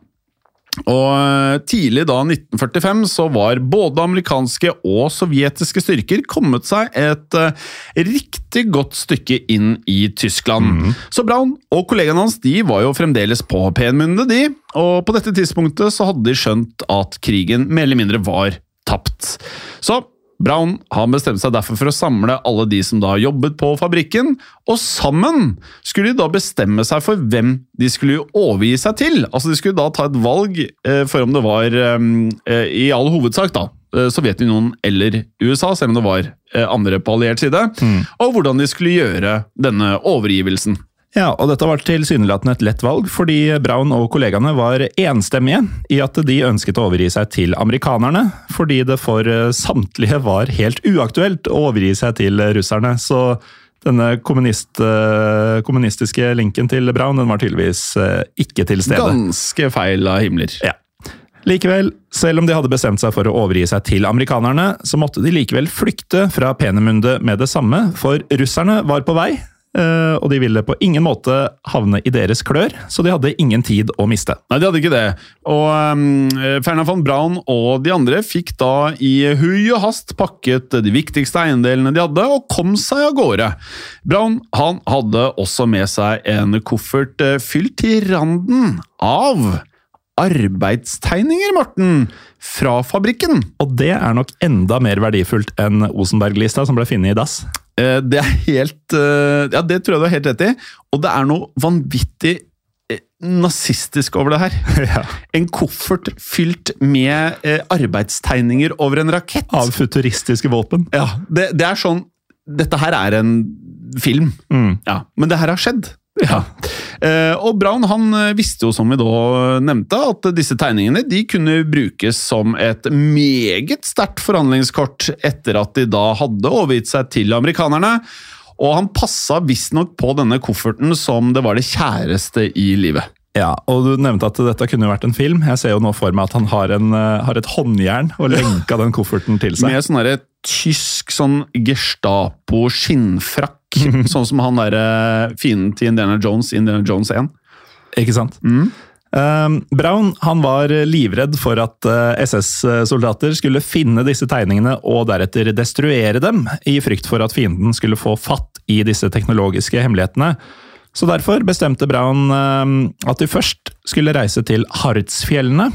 [0.84, 7.36] Og eh, tidlig da 1945 så var både amerikanske og sovjetiske styrker kommet seg et
[7.38, 7.50] uh,
[7.98, 10.92] riktig godt stykke inn i Tyskland.
[11.10, 14.44] Så Braun og kollegaene hans de var jo fremdeles på penmunne, de.
[14.78, 19.36] Og på dette tidspunktet så hadde de skjønt at krigen mer eller mindre var tapt.
[19.82, 20.00] Så
[20.40, 24.34] Braun han bestemte seg derfor for å samle alle de som da jobbet på fabrikken,
[24.70, 29.18] og sammen skulle de da bestemme seg for hvem de skulle overgi seg til.
[29.30, 32.08] Altså De skulle da ta et valg eh, for om det var eh,
[32.48, 36.28] eh, i all hovedsak da, Sovjetunionen eller USA, selv om det var
[36.70, 37.58] andre på alliert side,
[38.22, 40.76] og hvordan de skulle gjøre denne overgivelsen.
[41.16, 45.98] Ja, og dette var tilsynelatende et lett valg, fordi Brown og kollegaene var enstemmige i
[46.04, 50.78] at de ønsket å overgi seg til amerikanerne, fordi det for eh, samtlige var helt
[50.86, 52.94] uaktuelt å overgi seg til russerne.
[53.02, 53.40] Så
[53.82, 59.02] denne kommunist, eh, kommunistiske linken til Brown den var tydeligvis eh, ikke til stede.
[59.02, 60.54] Ganske feil av himler.
[60.62, 60.76] Ja.
[61.48, 65.24] Likevel, selv om de hadde bestemt seg for å overgi seg til amerikanerne, så måtte
[65.24, 69.32] de likevel flykte fra Penemunde med det samme, for russerne var på vei,
[69.70, 71.34] og de ville på ingen måte
[71.70, 74.34] havne i deres klør, så de hadde ingen tid å miste.
[74.50, 75.04] Nei, de hadde ikke det.
[75.46, 76.02] Og um,
[76.66, 81.44] Fernand von Braun og de andre fikk da i hui og hast pakket de viktigste
[81.44, 83.50] eiendelene de hadde, og kom seg av gårde.
[84.02, 89.60] Braun han hadde også med seg en koffert eh, fylt til randen av
[90.20, 92.08] arbeidstegninger, Morten,
[92.40, 93.40] fra fabrikken.
[93.62, 97.40] Og det er nok enda mer verdifullt enn Osenberg-lista som ble funnet i dass.
[97.78, 100.52] Eh, Det er helt eh, Ja, det tror jeg du har helt rett i.
[100.94, 102.34] Og det er noe vanvittig
[102.90, 104.58] eh, nazistisk over det her.
[104.90, 105.04] Ja.
[105.36, 107.38] En koffert fylt med
[107.70, 109.48] arbeidstegninger over en rakett.
[109.54, 110.88] Av futuristiske våpen.
[110.96, 112.06] Ja, det, det er sånn
[112.50, 113.34] Dette her er en
[114.00, 114.32] film.
[114.50, 114.80] Mm.
[114.88, 115.92] Ja, Men det her har skjedd.
[116.18, 116.42] Ja.
[117.00, 121.22] Eh, og Brown han eh, visste jo, som vi da nevnte, at disse tegningene de
[121.30, 127.32] kunne brukes som et meget sterkt forhandlingskort etter at de da hadde overgitt seg til
[127.36, 127.98] amerikanerne.
[128.60, 133.08] Og han passa visstnok på denne kofferten som det var det kjæreste i livet.
[133.38, 135.44] Ja, og du nevnte at dette kunne vært en film.
[135.46, 138.34] Jeg ser jo nå for meg at han har, en, eh, har et håndjern og
[138.34, 139.70] lenka den kofferten til seg.
[139.70, 143.56] Med sånn derre tysk sånn Gestapo-skinnfrakk.
[144.12, 147.28] sånn som han derre fienden til Indiana Jones i Indiana Jones 1.
[148.00, 148.34] Ikke sant?
[149.10, 155.50] Um, Braun han var livredd for at eh, SS-soldater skulle finne disse tegningene og deretter
[155.50, 160.36] destruere dem, i frykt for at fienden skulle få fatt i disse teknologiske hemmelighetene.
[160.94, 162.74] Så derfor bestemte Braun um,
[163.06, 165.70] at de først skulle reise til Hardsfjellene.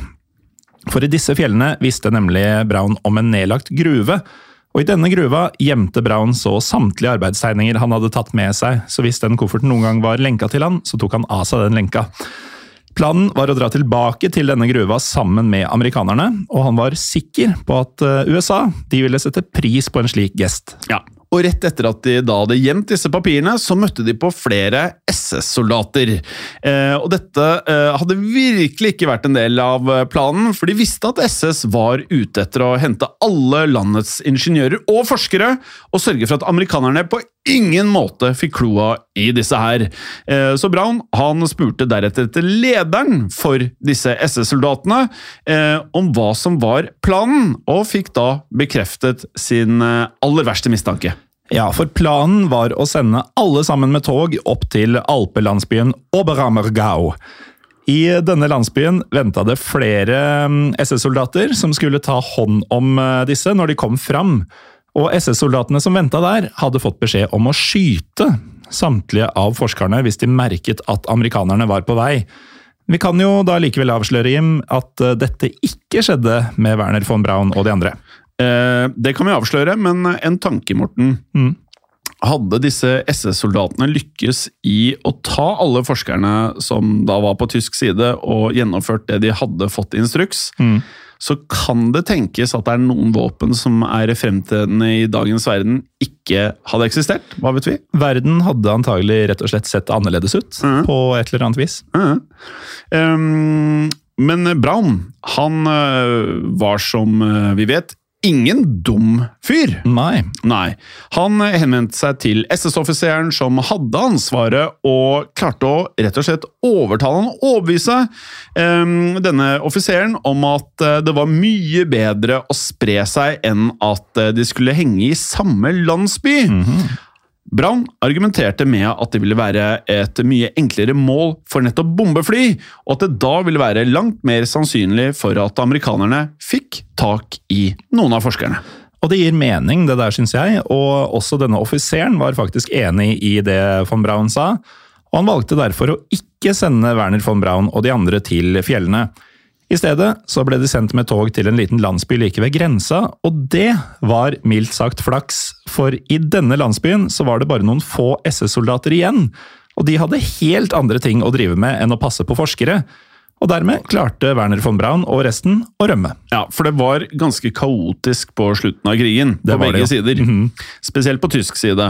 [0.91, 4.19] For i disse fjellene visste nemlig Braun om en nedlagt gruve.
[4.75, 9.05] Og i denne gruva gjemte Braun så samtlige arbeidstegninger han hadde tatt med seg, så
[9.05, 11.79] hvis den kofferten noen gang var lenka til han, så tok han av seg den
[11.79, 12.09] lenka.
[12.95, 17.55] Planen var å dra tilbake til denne gruva sammen med amerikanerne, og han var sikker
[17.67, 20.75] på at eh, USA de ville sette pris på en slik gest.
[20.91, 21.01] Ja,
[21.35, 24.85] og rett etter at de da hadde gjemt disse papirene, så møtte de på flere
[25.11, 26.15] SS-soldater.
[26.65, 30.77] Eh, og dette eh, hadde virkelig ikke vært en del av eh, planen, for de
[30.79, 35.55] visste at SS var ute etter å hente alle landets ingeniører og forskere,
[35.91, 39.87] og sørge for at amerikanerne på ingen måte fikk kloa i disse her.
[40.27, 45.05] Eh, så Brown han spurte deretter etter lederen for disse SS-soldatene
[45.49, 51.13] eh, om hva som var planen, og fikk da bekreftet sin eh, aller verste mistanke.
[51.53, 57.11] Ja, for planen var å sende alle sammen med tog opp til alpelandsbyen Oberammergau.
[57.85, 60.17] I denne landsbyen venta det flere
[60.49, 64.39] mm, SS-soldater som skulle ta hånd om eh, disse når de kom fram.
[64.97, 68.31] Og SS-soldatene som venta der, hadde fått beskjed om å skyte
[68.73, 72.23] samtlige av forskerne hvis de merket at amerikanerne var på vei.
[72.89, 77.21] Vi kan jo da likevel avsløre, Jim, at eh, dette ikke skjedde med Werner von
[77.25, 77.93] Braun og de andre.
[78.41, 81.17] Eh, det kan vi avsløre, men en tanke, Morten.
[81.35, 81.53] Mm.
[82.25, 88.13] Hadde disse SS-soldatene lykkes i å ta alle forskerne som da var på tysk side,
[88.23, 90.81] og gjennomført det de hadde fått instruks, Mm.
[91.19, 95.83] så kan det tenkes at det er noen våpen som er fremtredende i dagens verden,
[96.01, 97.35] ikke hadde eksistert.
[97.39, 97.77] Hva vet vi?
[97.93, 100.81] Verden hadde antagelig rett og slett sett annerledes ut, mm.
[100.87, 101.83] på et eller annet vis.
[101.95, 102.21] Mm.
[102.91, 107.95] Um, men Braun, han eh, var som eh, vi vet
[108.25, 109.77] ingen dum fyr.
[109.85, 110.23] Nei.
[110.47, 110.75] Nei.
[111.15, 117.21] Han henvendte seg til SS-offiseren som hadde ansvaret, og klarte å rett og slett overtale
[117.21, 117.97] han og overbevise
[118.57, 124.21] um, denne offiseren om at eh, det var mye bedre å spre seg enn at
[124.21, 126.37] eh, de skulle henge i samme landsby.
[127.51, 132.55] Braun argumenterte med at det ville være et mye enklere mål for nettopp bombefly,
[132.87, 137.69] og at det da ville være langt mer sannsynlig for at amerikanerne fikk tak i
[137.93, 138.57] noen av forskerne.
[139.05, 140.63] Og det gir mening, det der, syns jeg.
[140.73, 144.55] Og også denne offiseren var faktisk enig i det von Braun sa.
[145.11, 149.05] Og han valgte derfor å ikke sende Werner von Braun og de andre til fjellene.
[149.65, 153.07] I stedet så ble de sendt med tog til en liten landsby like ved grensa,
[153.25, 153.71] og det
[154.05, 158.93] var mildt sagt flaks, for i denne landsbyen så var det bare noen få SS-soldater
[158.93, 159.31] igjen,
[159.75, 162.83] og de hadde helt andre ting å drive med enn å passe på forskere.
[163.43, 166.13] Og dermed klarte Werner von Braun og resten å rømme.
[166.31, 169.89] Ja, for det var ganske kaotisk på slutten av krigen, Det på begge det, ja.
[169.91, 170.21] sider.
[170.23, 170.45] Mhm.
[170.81, 171.89] Spesielt på tysk side.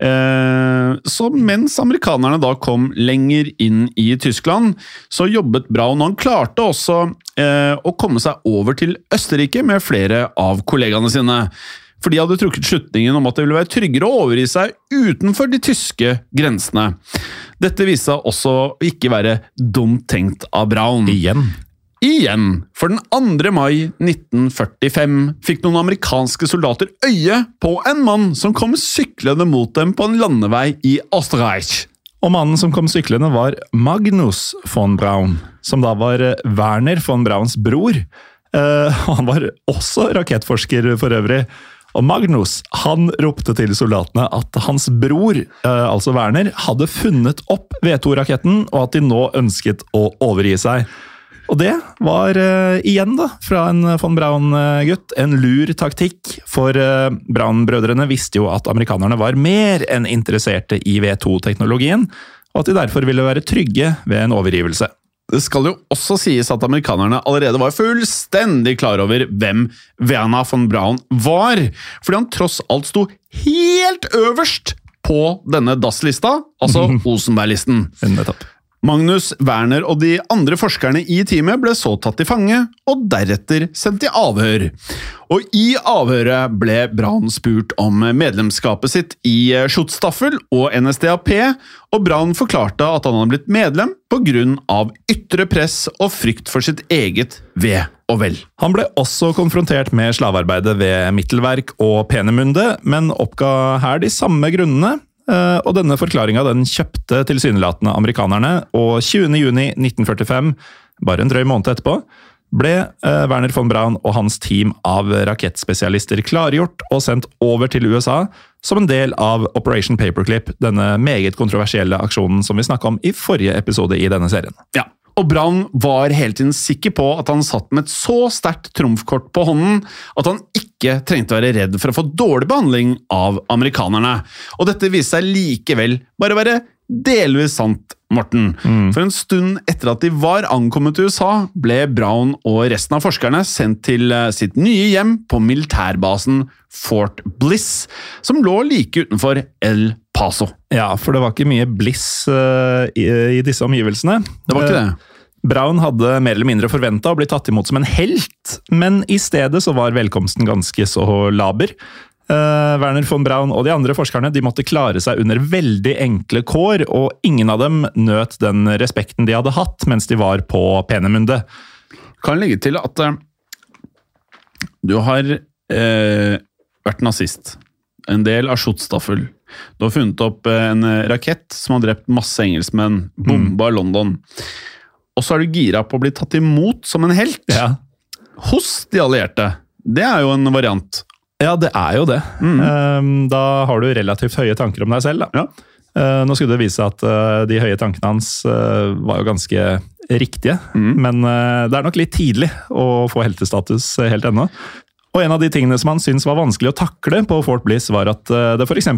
[0.00, 4.76] Eh, så mens amerikanerne da kom lenger inn i Tyskland,
[5.10, 7.00] så jobbet Braun, og han klarte også
[7.36, 11.40] eh, å komme seg over til Østerrike med flere av kollegaene sine.
[12.04, 15.48] For de hadde trukket slutningen om at det ville være tryggere å overgi seg utenfor
[15.50, 16.92] de tyske grensene.
[17.62, 21.08] Dette viste seg også å ikke være dumt tenkt av Braun.
[21.08, 21.46] Igjen.
[22.04, 23.50] Igjen, for den 2.
[23.56, 25.16] mai 1945
[25.46, 30.18] fikk noen amerikanske soldater øye på en mann som kom syklende mot dem på en
[30.20, 31.86] landevei i Österreich.
[32.20, 37.24] Og mannen som kom syklende var Magnus von Braun, som da var eh, Werner von
[37.24, 37.96] Brauns bror.
[37.96, 41.44] Eh, han var også rakettforsker for øvrig.
[41.96, 47.72] Og Magnus han ropte til soldatene at hans bror, eh, altså Werner, hadde funnet opp
[47.84, 50.84] V2-raketten, og at de nå ønsket å overgi seg.
[51.46, 56.36] Og det var eh, igjen, da, fra en von Braun-gutt, en lur taktikk.
[56.50, 62.08] For eh, Braun-brødrene visste jo at amerikanerne var mer enn interesserte i V2-teknologien,
[62.52, 64.90] og at de derfor ville være trygge ved en overgivelse.
[65.32, 69.64] Det skal jo også sies at amerikanerne allerede var fullstendig klar over hvem
[69.98, 71.58] Werner von Braun var,
[72.04, 73.06] fordi han tross alt sto
[73.42, 75.18] helt øverst på
[75.50, 77.88] denne DAS-lista, altså Osenberg-listen.
[78.14, 78.46] Nettopp.
[78.86, 83.66] Magnus, Werner og de andre forskerne i teamet ble så tatt til fange, og deretter
[83.76, 84.68] sendt i avhør.
[85.34, 91.32] Og i avhøret ble Braun spurt om medlemskapet sitt i Schutzstaffel og NSDAP,
[91.96, 94.78] og Braun forklarte at han hadde blitt medlem pga.
[95.10, 98.38] ytre press og frykt for sitt eget ve og vel.
[98.62, 104.50] Han ble også konfrontert med slavearbeidet ved Mittelverk og Penemunde, men oppga her de samme
[104.54, 105.00] grunnene.
[105.30, 110.54] Eh, Og denne forklaringa den kjøpte tilsynelatende amerikanerne, og 20.6.1945,
[111.06, 112.00] bare en drøy måned etterpå,
[112.56, 117.88] ble eh, Werner von Braun og hans team av rakettspesialister klargjort og sendt over til
[117.90, 118.24] USA
[118.64, 123.12] som en del av Operation Paperclip, denne meget kontroversielle aksjonen som vi snakka om i
[123.14, 124.54] forrige episode i denne serien.
[124.78, 124.86] Ja,
[125.16, 129.30] og Brann var hele tiden sikker på at han satt med et så sterkt trumfkort
[129.34, 129.82] på hånden
[130.18, 134.18] at han ikke trengte å være redd for å få dårlig behandling av amerikanerne.
[134.60, 138.52] Og dette viste seg likevel bare å være delvis sant, Morten.
[138.94, 143.02] For en stund etter at de var ankommet til USA, ble Brown og resten av
[143.02, 147.88] forskerne sendt til eh, sitt nye hjem på militærbasen Fort Bliss,
[148.22, 150.48] som lå like utenfor El Paso.
[150.72, 153.04] Ja, for det var ikke mye bliss uh, i,
[153.38, 154.22] i disse omgivelsene.
[154.46, 155.12] Det var ikke det.
[155.46, 159.18] Braun hadde mer eller mindre forventa å bli tatt imot som en helt, men i
[159.22, 161.74] stedet så var velkomsten ganske så laber.
[162.26, 166.42] Uh, Werner von Braun og de andre forskerne de måtte klare seg under veldig enkle
[166.48, 170.64] kår, og ingen av dem nøt den respekten de hadde hatt mens de var på
[170.90, 171.44] Penemunde.
[172.26, 173.14] kan legge til at uh,
[174.82, 176.34] du har uh,
[176.86, 177.54] vært nazist.
[178.08, 179.24] En del av shotstaffel.
[179.78, 183.08] Du har funnet opp eh, en eh, rakett som har drept masse engelskmenn.
[183.16, 184.16] Bomba London.
[185.16, 187.76] Og så er du gira på å bli tatt imot som en helt Ja.
[188.50, 189.48] hos de allierte.
[189.86, 191.02] Det er jo en variant.
[191.42, 192.20] Ja, det er jo det.
[192.40, 193.28] Mm.
[193.32, 195.24] Da har du relativt høye tanker om deg selv.
[195.26, 195.28] Da.
[195.42, 195.46] Ja.
[195.96, 199.66] Eh, Nå skulle det vise seg at de høye tankene hans var jo ganske
[200.10, 204.44] riktige, men eh, det er nok litt tidlig å få heltestatus helt ennå.
[205.16, 207.88] Og en av de tingene som han syntes var vanskelig å takle på Fort Bliss,
[207.88, 208.90] var at eh, det f.eks.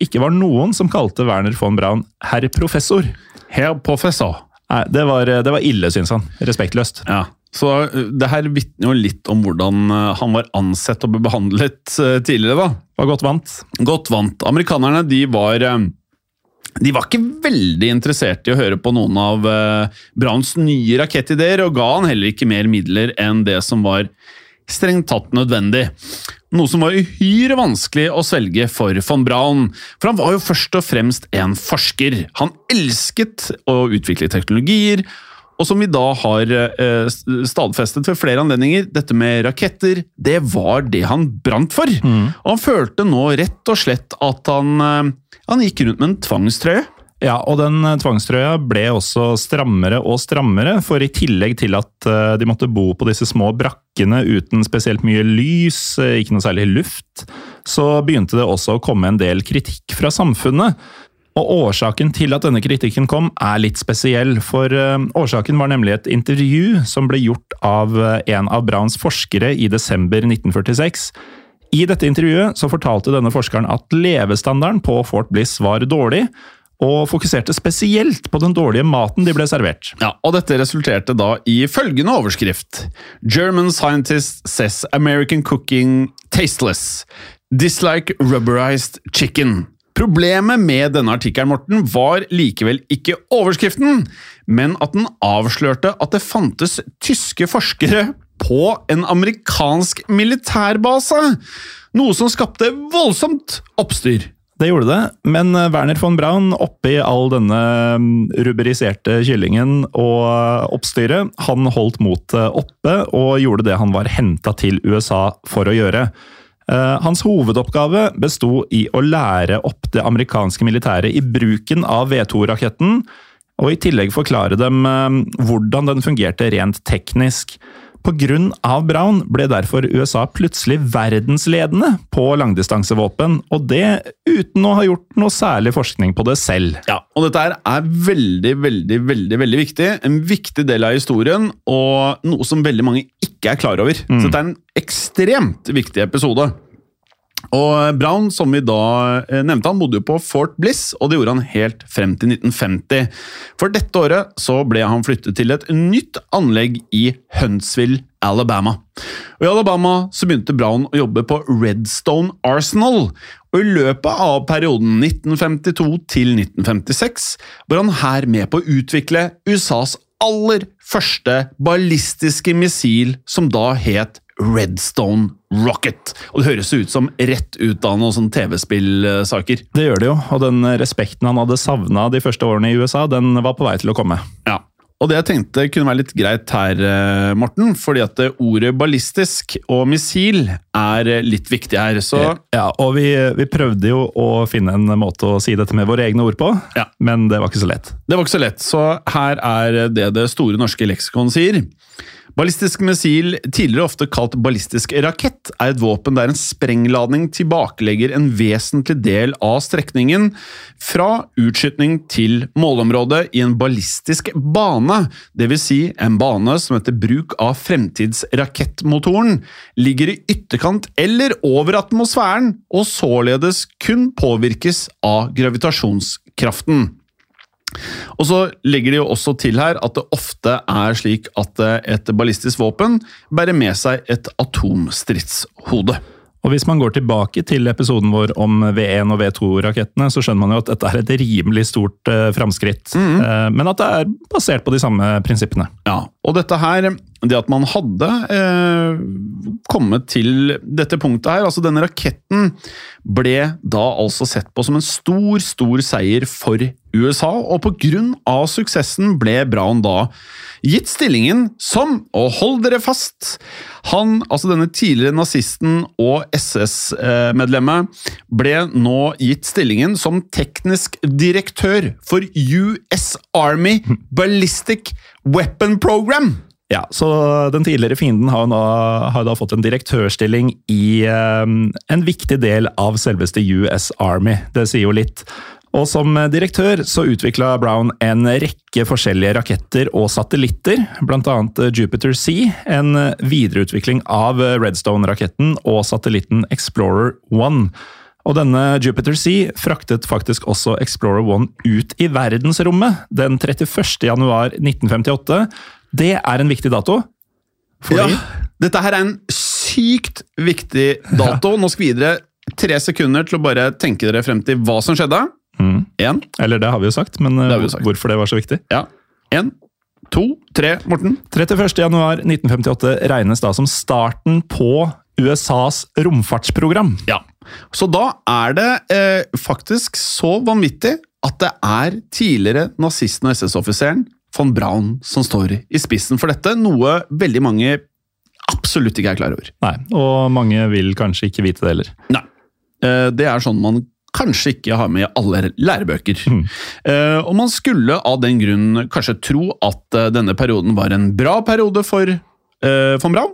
[0.00, 3.04] ikke var noen som kalte Werner von Braun herr professor.
[3.52, 4.38] Herr professor.
[4.72, 6.24] Nei, det var, det var ille, syns han.
[6.40, 7.04] Respektløst.
[7.04, 7.26] Ja.
[7.54, 12.56] Så det her vitner jo litt om hvordan han var ansett og ble behandlet tidligere,
[12.64, 12.70] da.
[12.98, 13.52] Var godt vant.
[13.84, 14.42] Godt vant.
[14.48, 15.84] Amerikanerne de var eh,
[16.82, 21.62] de var ikke veldig interessert i å høre på noen av eh, Browns nye rakettideer,
[21.66, 24.08] og ga han heller ikke mer midler enn det som var
[24.70, 25.88] strengt tatt nødvendig.
[26.54, 30.78] Noe som var uhyre vanskelig å svelge for von Braun, for han var jo først
[30.78, 32.24] og fremst en forsker.
[32.40, 35.02] Han elsket å utvikle teknologier,
[35.54, 37.06] og som vi da har eh,
[37.46, 41.90] stadfestet ved flere anledninger, dette med raketter, det var det han brant for.
[42.42, 46.20] Og han følte nå rett og slett at han, eh, han gikk rundt med en
[46.26, 46.84] tvangstrøye.
[47.24, 52.08] Ja, og den eh, tvangstrøya ble også strammere og strammere, for i tillegg til at
[52.08, 56.44] eh, de måtte bo på disse små brakkene uten spesielt mye lys, eh, ikke noe
[56.44, 57.24] særlig luft,
[57.64, 60.76] så begynte det også å komme en del kritikk fra samfunnet.
[61.34, 64.70] Og årsaken til at denne kritikken kom, er litt spesiell, for
[65.18, 70.22] årsaken var nemlig et intervju som ble gjort av en av Browns forskere i desember
[70.22, 71.08] 1946.
[71.74, 76.28] I dette intervjuet så fortalte denne forskeren at levestandarden på Fort Bliss var dårlig,
[76.82, 79.92] og fokuserte spesielt på den dårlige maten de ble servert.
[80.02, 82.86] Ja, og dette resulterte da i følgende overskrift.
[83.22, 87.04] German scientist says American cooking tasteless.
[87.54, 89.66] Dislike rubberized chicken.
[89.94, 94.02] Problemet med denne artikkelen Morten, var likevel ikke overskriften,
[94.50, 98.08] men at den avslørte at det fantes tyske forskere
[98.42, 101.20] på en amerikansk militærbase.
[101.94, 104.33] Noe som skapte voldsomt oppstyr.
[104.60, 107.58] Det gjorde det, men eh, Werner von Braun, oppi all denne
[108.46, 114.54] rubberiserte kyllingen og eh, oppstyret, han holdt motet oppe og gjorde det han var henta
[114.54, 116.06] til USA for å gjøre.
[116.70, 123.02] Eh, Hans hovedoppgave besto i å lære opp det amerikanske militæret i bruken av V2-raketten,
[123.58, 124.82] og i tillegg forklare dem
[125.46, 127.52] hvordan den fungerte rent teknisk.
[128.04, 135.18] Av Brown ble derfor USA plutselig verdensledende på langdistansevåpen, og det uten å ha gjort
[135.20, 136.76] noe særlig forskning på det selv.
[136.88, 139.88] Ja, og dette her er veldig, veldig, veldig veldig viktig.
[140.04, 143.96] En viktig del av historien, og noe som veldig mange ikke er klar over.
[143.96, 146.50] Så dette er en ekstremt viktig episode.
[147.52, 151.18] Og Brown, som vi da eh, nevnte, han bodde jo på Fort Bliss, og det
[151.18, 153.10] gjorde han helt frem til 1950.
[153.60, 157.06] For dette året så ble han flyttet til et nytt anlegg i
[157.40, 158.78] Huntsville, Alabama.
[159.36, 163.10] Og I Alabama så begynte Brown å jobbe på Redstone Arsenal,
[163.54, 167.34] og i løpet av perioden 1952 til 1956
[167.70, 174.23] var han her med på å utvikle USAs aller første ballistiske missil, som da het
[174.40, 175.30] Redstone
[175.64, 176.14] Rocket.
[176.32, 179.64] Og det høres ut som rett ut av noen sånne TV-spillsaker.
[179.76, 183.06] Det gjør det jo, og den respekten han hadde savna de første årene i USA,
[183.10, 184.18] den var på vei til å komme.
[184.48, 184.60] Ja.
[185.02, 189.56] Og det jeg tenkte kunne være litt greit her, eh, Morten, fordi at ordet ballistisk
[189.68, 191.98] og missil er eh, litt viktig her.
[192.00, 192.20] Så
[192.54, 196.06] Ja, og vi, vi prøvde jo å finne en måte å si dette med våre
[196.06, 196.86] egne ord på, Ja.
[197.04, 197.92] men det var ikke så lett.
[198.08, 198.62] det var ikke så lett.
[198.64, 201.60] Så her er det det store norske leksikon sier.
[202.34, 208.30] Ballistisk missil, tidligere ofte kalt ballistisk rakett, er et våpen der en sprengladning tilbakelegger en
[208.34, 210.30] vesentlig del av strekningen
[210.82, 215.04] fra utskytning til målområdet i en ballistisk bane,
[215.38, 215.64] dvs.
[215.64, 219.38] Si en bane som etter bruk av fremtidsrakettmotoren
[219.80, 226.90] ligger i ytterkant eller over atmosfæren, og således kun påvirkes av gravitasjonskraften.
[228.18, 231.78] Og så legger de jo også til her at det ofte er slik at eh,
[231.96, 233.00] et ballistisk våpen
[233.34, 236.00] bærer med seg et atomstridshode.
[236.44, 240.52] Og Hvis man går tilbake til episoden vår om V1 og V2-rakettene, så skjønner man
[240.52, 243.50] jo at dette er et rimelig stort eh, framskritt, -hmm.
[243.50, 245.66] men at det er basert på de samme prinsippene.
[245.86, 246.90] Ja, og dette her,
[247.30, 249.02] det at man hadde eh,
[249.70, 252.52] kommet til dette punktet her, altså denne raketten
[253.04, 256.62] ble da altså sett på som en stor, stor seier for
[256.94, 260.08] USA, og på grunn av suksessen ble Brown da
[260.64, 263.36] gitt stillingen som, og hold dere fast,
[263.90, 267.90] han, altså denne tidligere nazisten og SS-medlemmet,
[268.32, 273.80] ble nå gitt stillingen som teknisk direktør for US Army
[274.14, 274.94] Ballistic
[275.24, 276.36] Weapon Program.
[276.74, 277.06] Ja, så
[277.54, 278.60] Den tidligere fienden har, nå,
[279.14, 284.40] har da fått en direktørstilling i eh, en viktig del av selveste US Army.
[284.56, 285.22] Det sier jo litt.
[285.74, 291.36] Og Som direktør så utvikla Brown en rekke forskjellige raketter og satellitter, bl.a.
[291.74, 297.66] Jupiter C, en videreutvikling av Redstone-raketten og satellitten Explorer 1.
[298.24, 303.66] Og denne Jupiter C fraktet faktisk også Explorer 1 ut i verdensrommet den 31.
[305.94, 305.98] januar 1958.
[305.98, 307.02] Det er en viktig dato.
[307.84, 308.18] Fordi Ja,
[308.60, 311.56] dette her er en sykt viktig dato.
[311.56, 312.18] Nå skal vi gi dere
[312.56, 315.20] tre sekunder til å bare tenke dere frem til hva som skjedde.
[315.60, 315.84] Mm.
[316.40, 317.84] Eller det har vi jo sagt, men eh, Det jo sagt.
[317.84, 318.60] hvorfor det var så viktig?
[318.70, 318.86] ja.
[319.30, 319.50] En,
[320.10, 320.78] to, tre.
[320.86, 321.16] Morten?
[321.32, 326.96] 31.1.1958 regnes da som starten på USAs romfartsprogram.
[327.08, 327.22] Ja.
[327.74, 334.04] Så da er det eh, faktisk så vanvittig at det er tidligere nazisten og SS-offiseren
[334.36, 337.74] von Braun som står i spissen for dette, noe veldig mange
[338.52, 339.48] absolutt ikke er klar over.
[339.64, 341.90] Nei, og mange vil kanskje ikke vite det heller.
[342.12, 342.24] Nei.
[342.84, 346.20] Eh, Det er sånn man kanskje ikke har med i alle lærebøker.
[346.30, 346.44] Mm.
[347.26, 351.40] Og man skulle av den grunn kanskje tro at eh, denne perioden var en bra
[351.42, 352.06] periode for
[352.64, 353.32] eh, von Braun,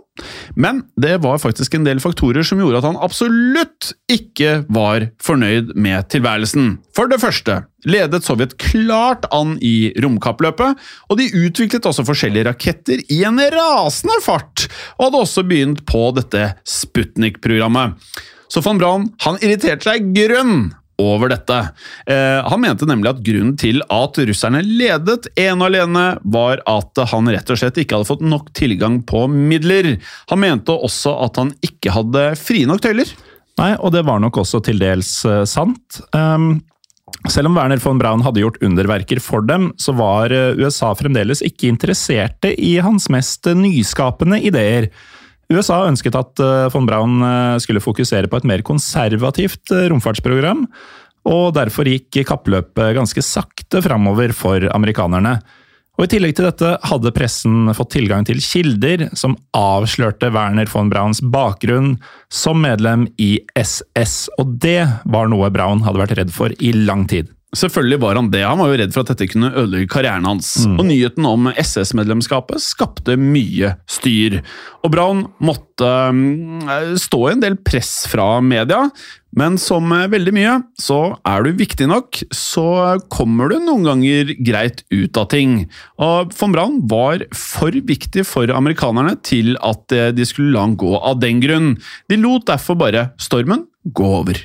[0.55, 5.73] men det var faktisk en del faktorer som gjorde at han absolutt ikke var fornøyd
[5.79, 6.75] med tilværelsen.
[6.95, 13.01] For det første ledet Sovjet klart an i romkappløpet, og de utviklet også forskjellige raketter
[13.09, 14.67] i en rasende fart,
[14.99, 17.97] og hadde også begynt på dette Sputnik-programmet.
[18.51, 20.71] Så von Braun han irriterte seg grønn
[21.01, 21.57] over dette.
[22.05, 27.03] Eh, han mente nemlig at grunnen til at russerne ledet ene og alene, var at
[27.11, 29.95] han rett og slett ikke hadde fått nok tilgang på midler.
[30.31, 33.09] Han mente også at han ikke hadde frie nok tøyler.
[33.59, 35.99] Nei, og det var nok også til dels uh, sant.
[36.15, 36.61] Um,
[37.29, 41.43] selv om Werner von Braun hadde gjort underverker for dem, så var eh, USA fremdeles
[41.45, 44.87] ikke interesserte i hans mest nyskapende ideer.
[45.53, 50.65] USA ønsket at eh, von Braun eh, skulle fokusere på et mer konservativt romfartsprogram,
[51.29, 55.37] og derfor gikk kappløpet ganske sakte framover for amerikanerne.
[55.99, 60.89] Og I tillegg til dette hadde pressen fått tilgang til kilder som avslørte Werner von
[60.89, 61.97] Brauns bakgrunn
[62.33, 67.05] som medlem i SS, og det var noe Braun hadde vært redd for i lang
[67.11, 67.29] tid.
[67.51, 68.45] Selvfølgelig var han det.
[68.47, 70.53] Han var jo redd for at dette kunne ødelegge karrieren hans.
[70.63, 70.77] Mm.
[70.79, 74.37] Og nyheten om SS-medlemskapet skapte mye styr.
[74.85, 76.61] Og Braun måtte um,
[76.95, 78.85] stå i en del press fra media,
[79.35, 82.65] men som veldig mye, så er du viktig nok, så
[83.11, 85.59] kommer du noen ganger greit ut av ting.
[85.99, 90.95] Og von Braun var for viktig for amerikanerne til at de skulle la han gå
[90.97, 91.73] av den grunn.
[92.11, 94.39] De lot derfor bare stormen gå over.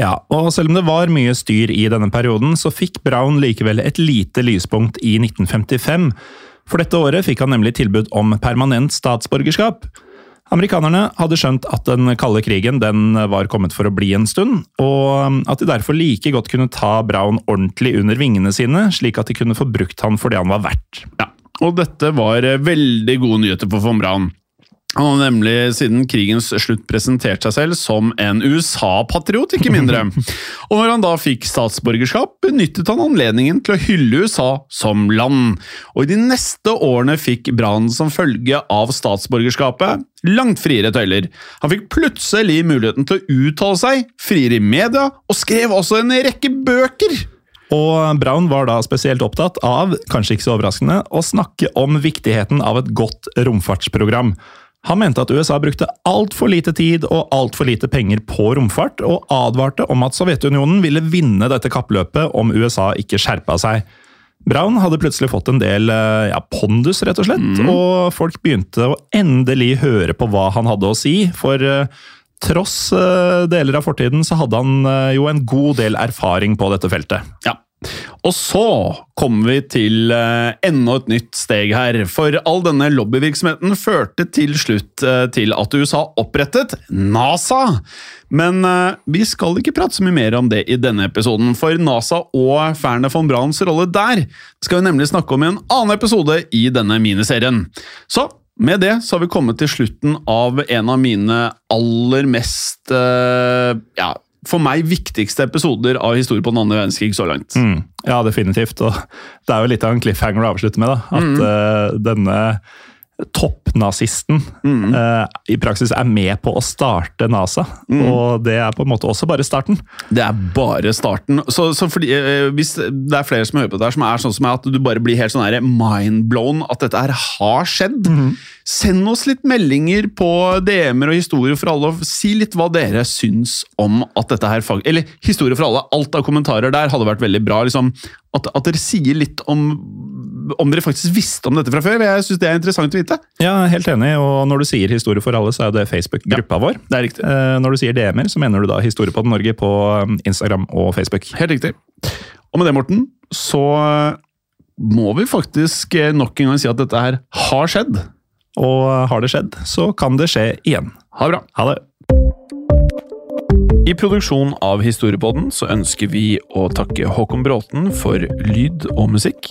[0.00, 3.82] Ja, og selv om det var mye styr i denne perioden, så fikk Brown likevel
[3.82, 6.10] et lite lyspunkt i 1955.
[6.70, 9.86] For dette året fikk han nemlig tilbud om permanent statsborgerskap.
[10.52, 14.66] Amerikanerne hadde skjønt at den kalde krigen den var kommet for å bli en stund,
[14.82, 19.30] og at de derfor like godt kunne ta Brown ordentlig under vingene sine, slik at
[19.30, 21.04] de kunne få brukt han for det han var verdt.
[21.22, 21.30] Ja,
[21.64, 24.32] og dette var veldig gode nyheter for von Braun.
[24.94, 30.04] Han har nemlig siden krigens slutt presentert seg selv som en USA-patriot, ikke mindre.
[30.70, 35.58] Og når han da fikk statsborgerskap, benyttet han anledningen til å hylle USA som land.
[35.96, 41.28] Og i de neste årene fikk Brann som følge av statsborgerskapet langt friere tøyler.
[41.60, 46.14] Han fikk plutselig muligheten til å uttale seg friere i media, og skrev også en
[46.24, 47.18] rekke bøker.
[47.74, 52.60] Og Brown var da spesielt opptatt av, kanskje ikke så overraskende, å snakke om viktigheten
[52.62, 54.34] av et godt romfartsprogram.
[54.84, 59.24] Han mente at USA brukte altfor lite tid og altfor lite penger på romfart, og
[59.32, 63.84] advarte om at Sovjetunionen ville vinne dette kappløpet om USA ikke skjerpa seg.
[64.44, 67.70] Brown hadde plutselig fått en del eh, ja, pondus, rett og slett, mm.
[67.72, 71.14] og folk begynte å endelig høre på hva han hadde å si.
[71.32, 71.88] For uh,
[72.44, 76.68] tross uh, deler av fortiden så hadde han uh, jo en god del erfaring på
[76.74, 77.24] dette feltet.
[77.48, 77.56] Ja,
[78.24, 78.66] og så
[79.18, 81.98] kommer vi til uh, enda et nytt steg her.
[82.10, 87.60] For all denne lobbyvirksomheten førte til slutt uh, til at USA opprettet NASA.
[88.34, 91.76] Men uh, vi skal ikke prate så mye mer om det i denne episoden, for
[91.76, 94.24] NASA og Ferne von Brahns rolle der
[94.64, 97.66] skal vi nemlig snakke om i en annen episode i denne miniserien.
[98.08, 98.26] Så
[98.60, 101.38] med det så har vi kommet til slutten av en av mine
[101.74, 104.12] aller mest ja,
[104.48, 107.56] for meg viktigste episoder av historie på den andre verdenskrig så langt.
[107.56, 108.80] Mm, ja, definitivt.
[108.84, 108.96] Og
[109.46, 110.92] det er jo litt av en cliffhanger å avslutte med.
[110.92, 111.38] da, At mm.
[111.40, 112.40] uh, denne
[113.34, 114.94] toppnazisten mm.
[114.94, 117.62] uh, i praksis er med på å starte NASA.
[117.86, 118.00] Mm.
[118.10, 119.78] Og det er på en måte også bare starten.
[120.10, 121.42] Det er bare starten.
[121.46, 124.34] Så, så fordi, uh, Hvis det er flere som hører på dette, som er sånn
[124.34, 128.34] som meg, at du bare blir helt sånn mindblown at dette her har skjedd, mm.
[128.64, 130.26] Send oss litt meldinger på
[130.64, 134.64] DM-er og Historie for alle, og si litt hva dere syns om at dette her
[134.88, 137.60] Eller Historie for alle, alt av kommentarer der hadde vært veldig bra.
[137.68, 137.92] Liksom,
[138.34, 139.66] at, at, dere sier litt om
[140.58, 142.02] om dere faktisk visste om dette fra før.
[142.04, 143.18] Jeg synes det er interessant å vite.
[143.42, 144.12] Ja, helt enig.
[144.20, 146.80] Og når du sier Historie for alle, så er det Facebook-gruppa ja, vår.
[146.90, 147.24] Det er riktig.
[147.28, 149.70] Eh, når du sier DM-er, så mener du da Historie på Norge på
[150.04, 151.28] um, Instagram og Facebook.
[151.38, 151.74] Helt riktig.
[152.52, 153.64] Og med det, Morten, så
[154.78, 157.98] må vi faktisk eh, nok en gang si at dette her har skjedd.
[158.60, 160.92] Og har det skjedd, så kan det skje igjen.
[161.18, 161.42] Ha det bra.
[161.58, 161.80] Ha det.
[163.84, 169.50] I produksjonen av Historiepodden så ønsker vi å takke Håkon Bråten for lyd og musikk.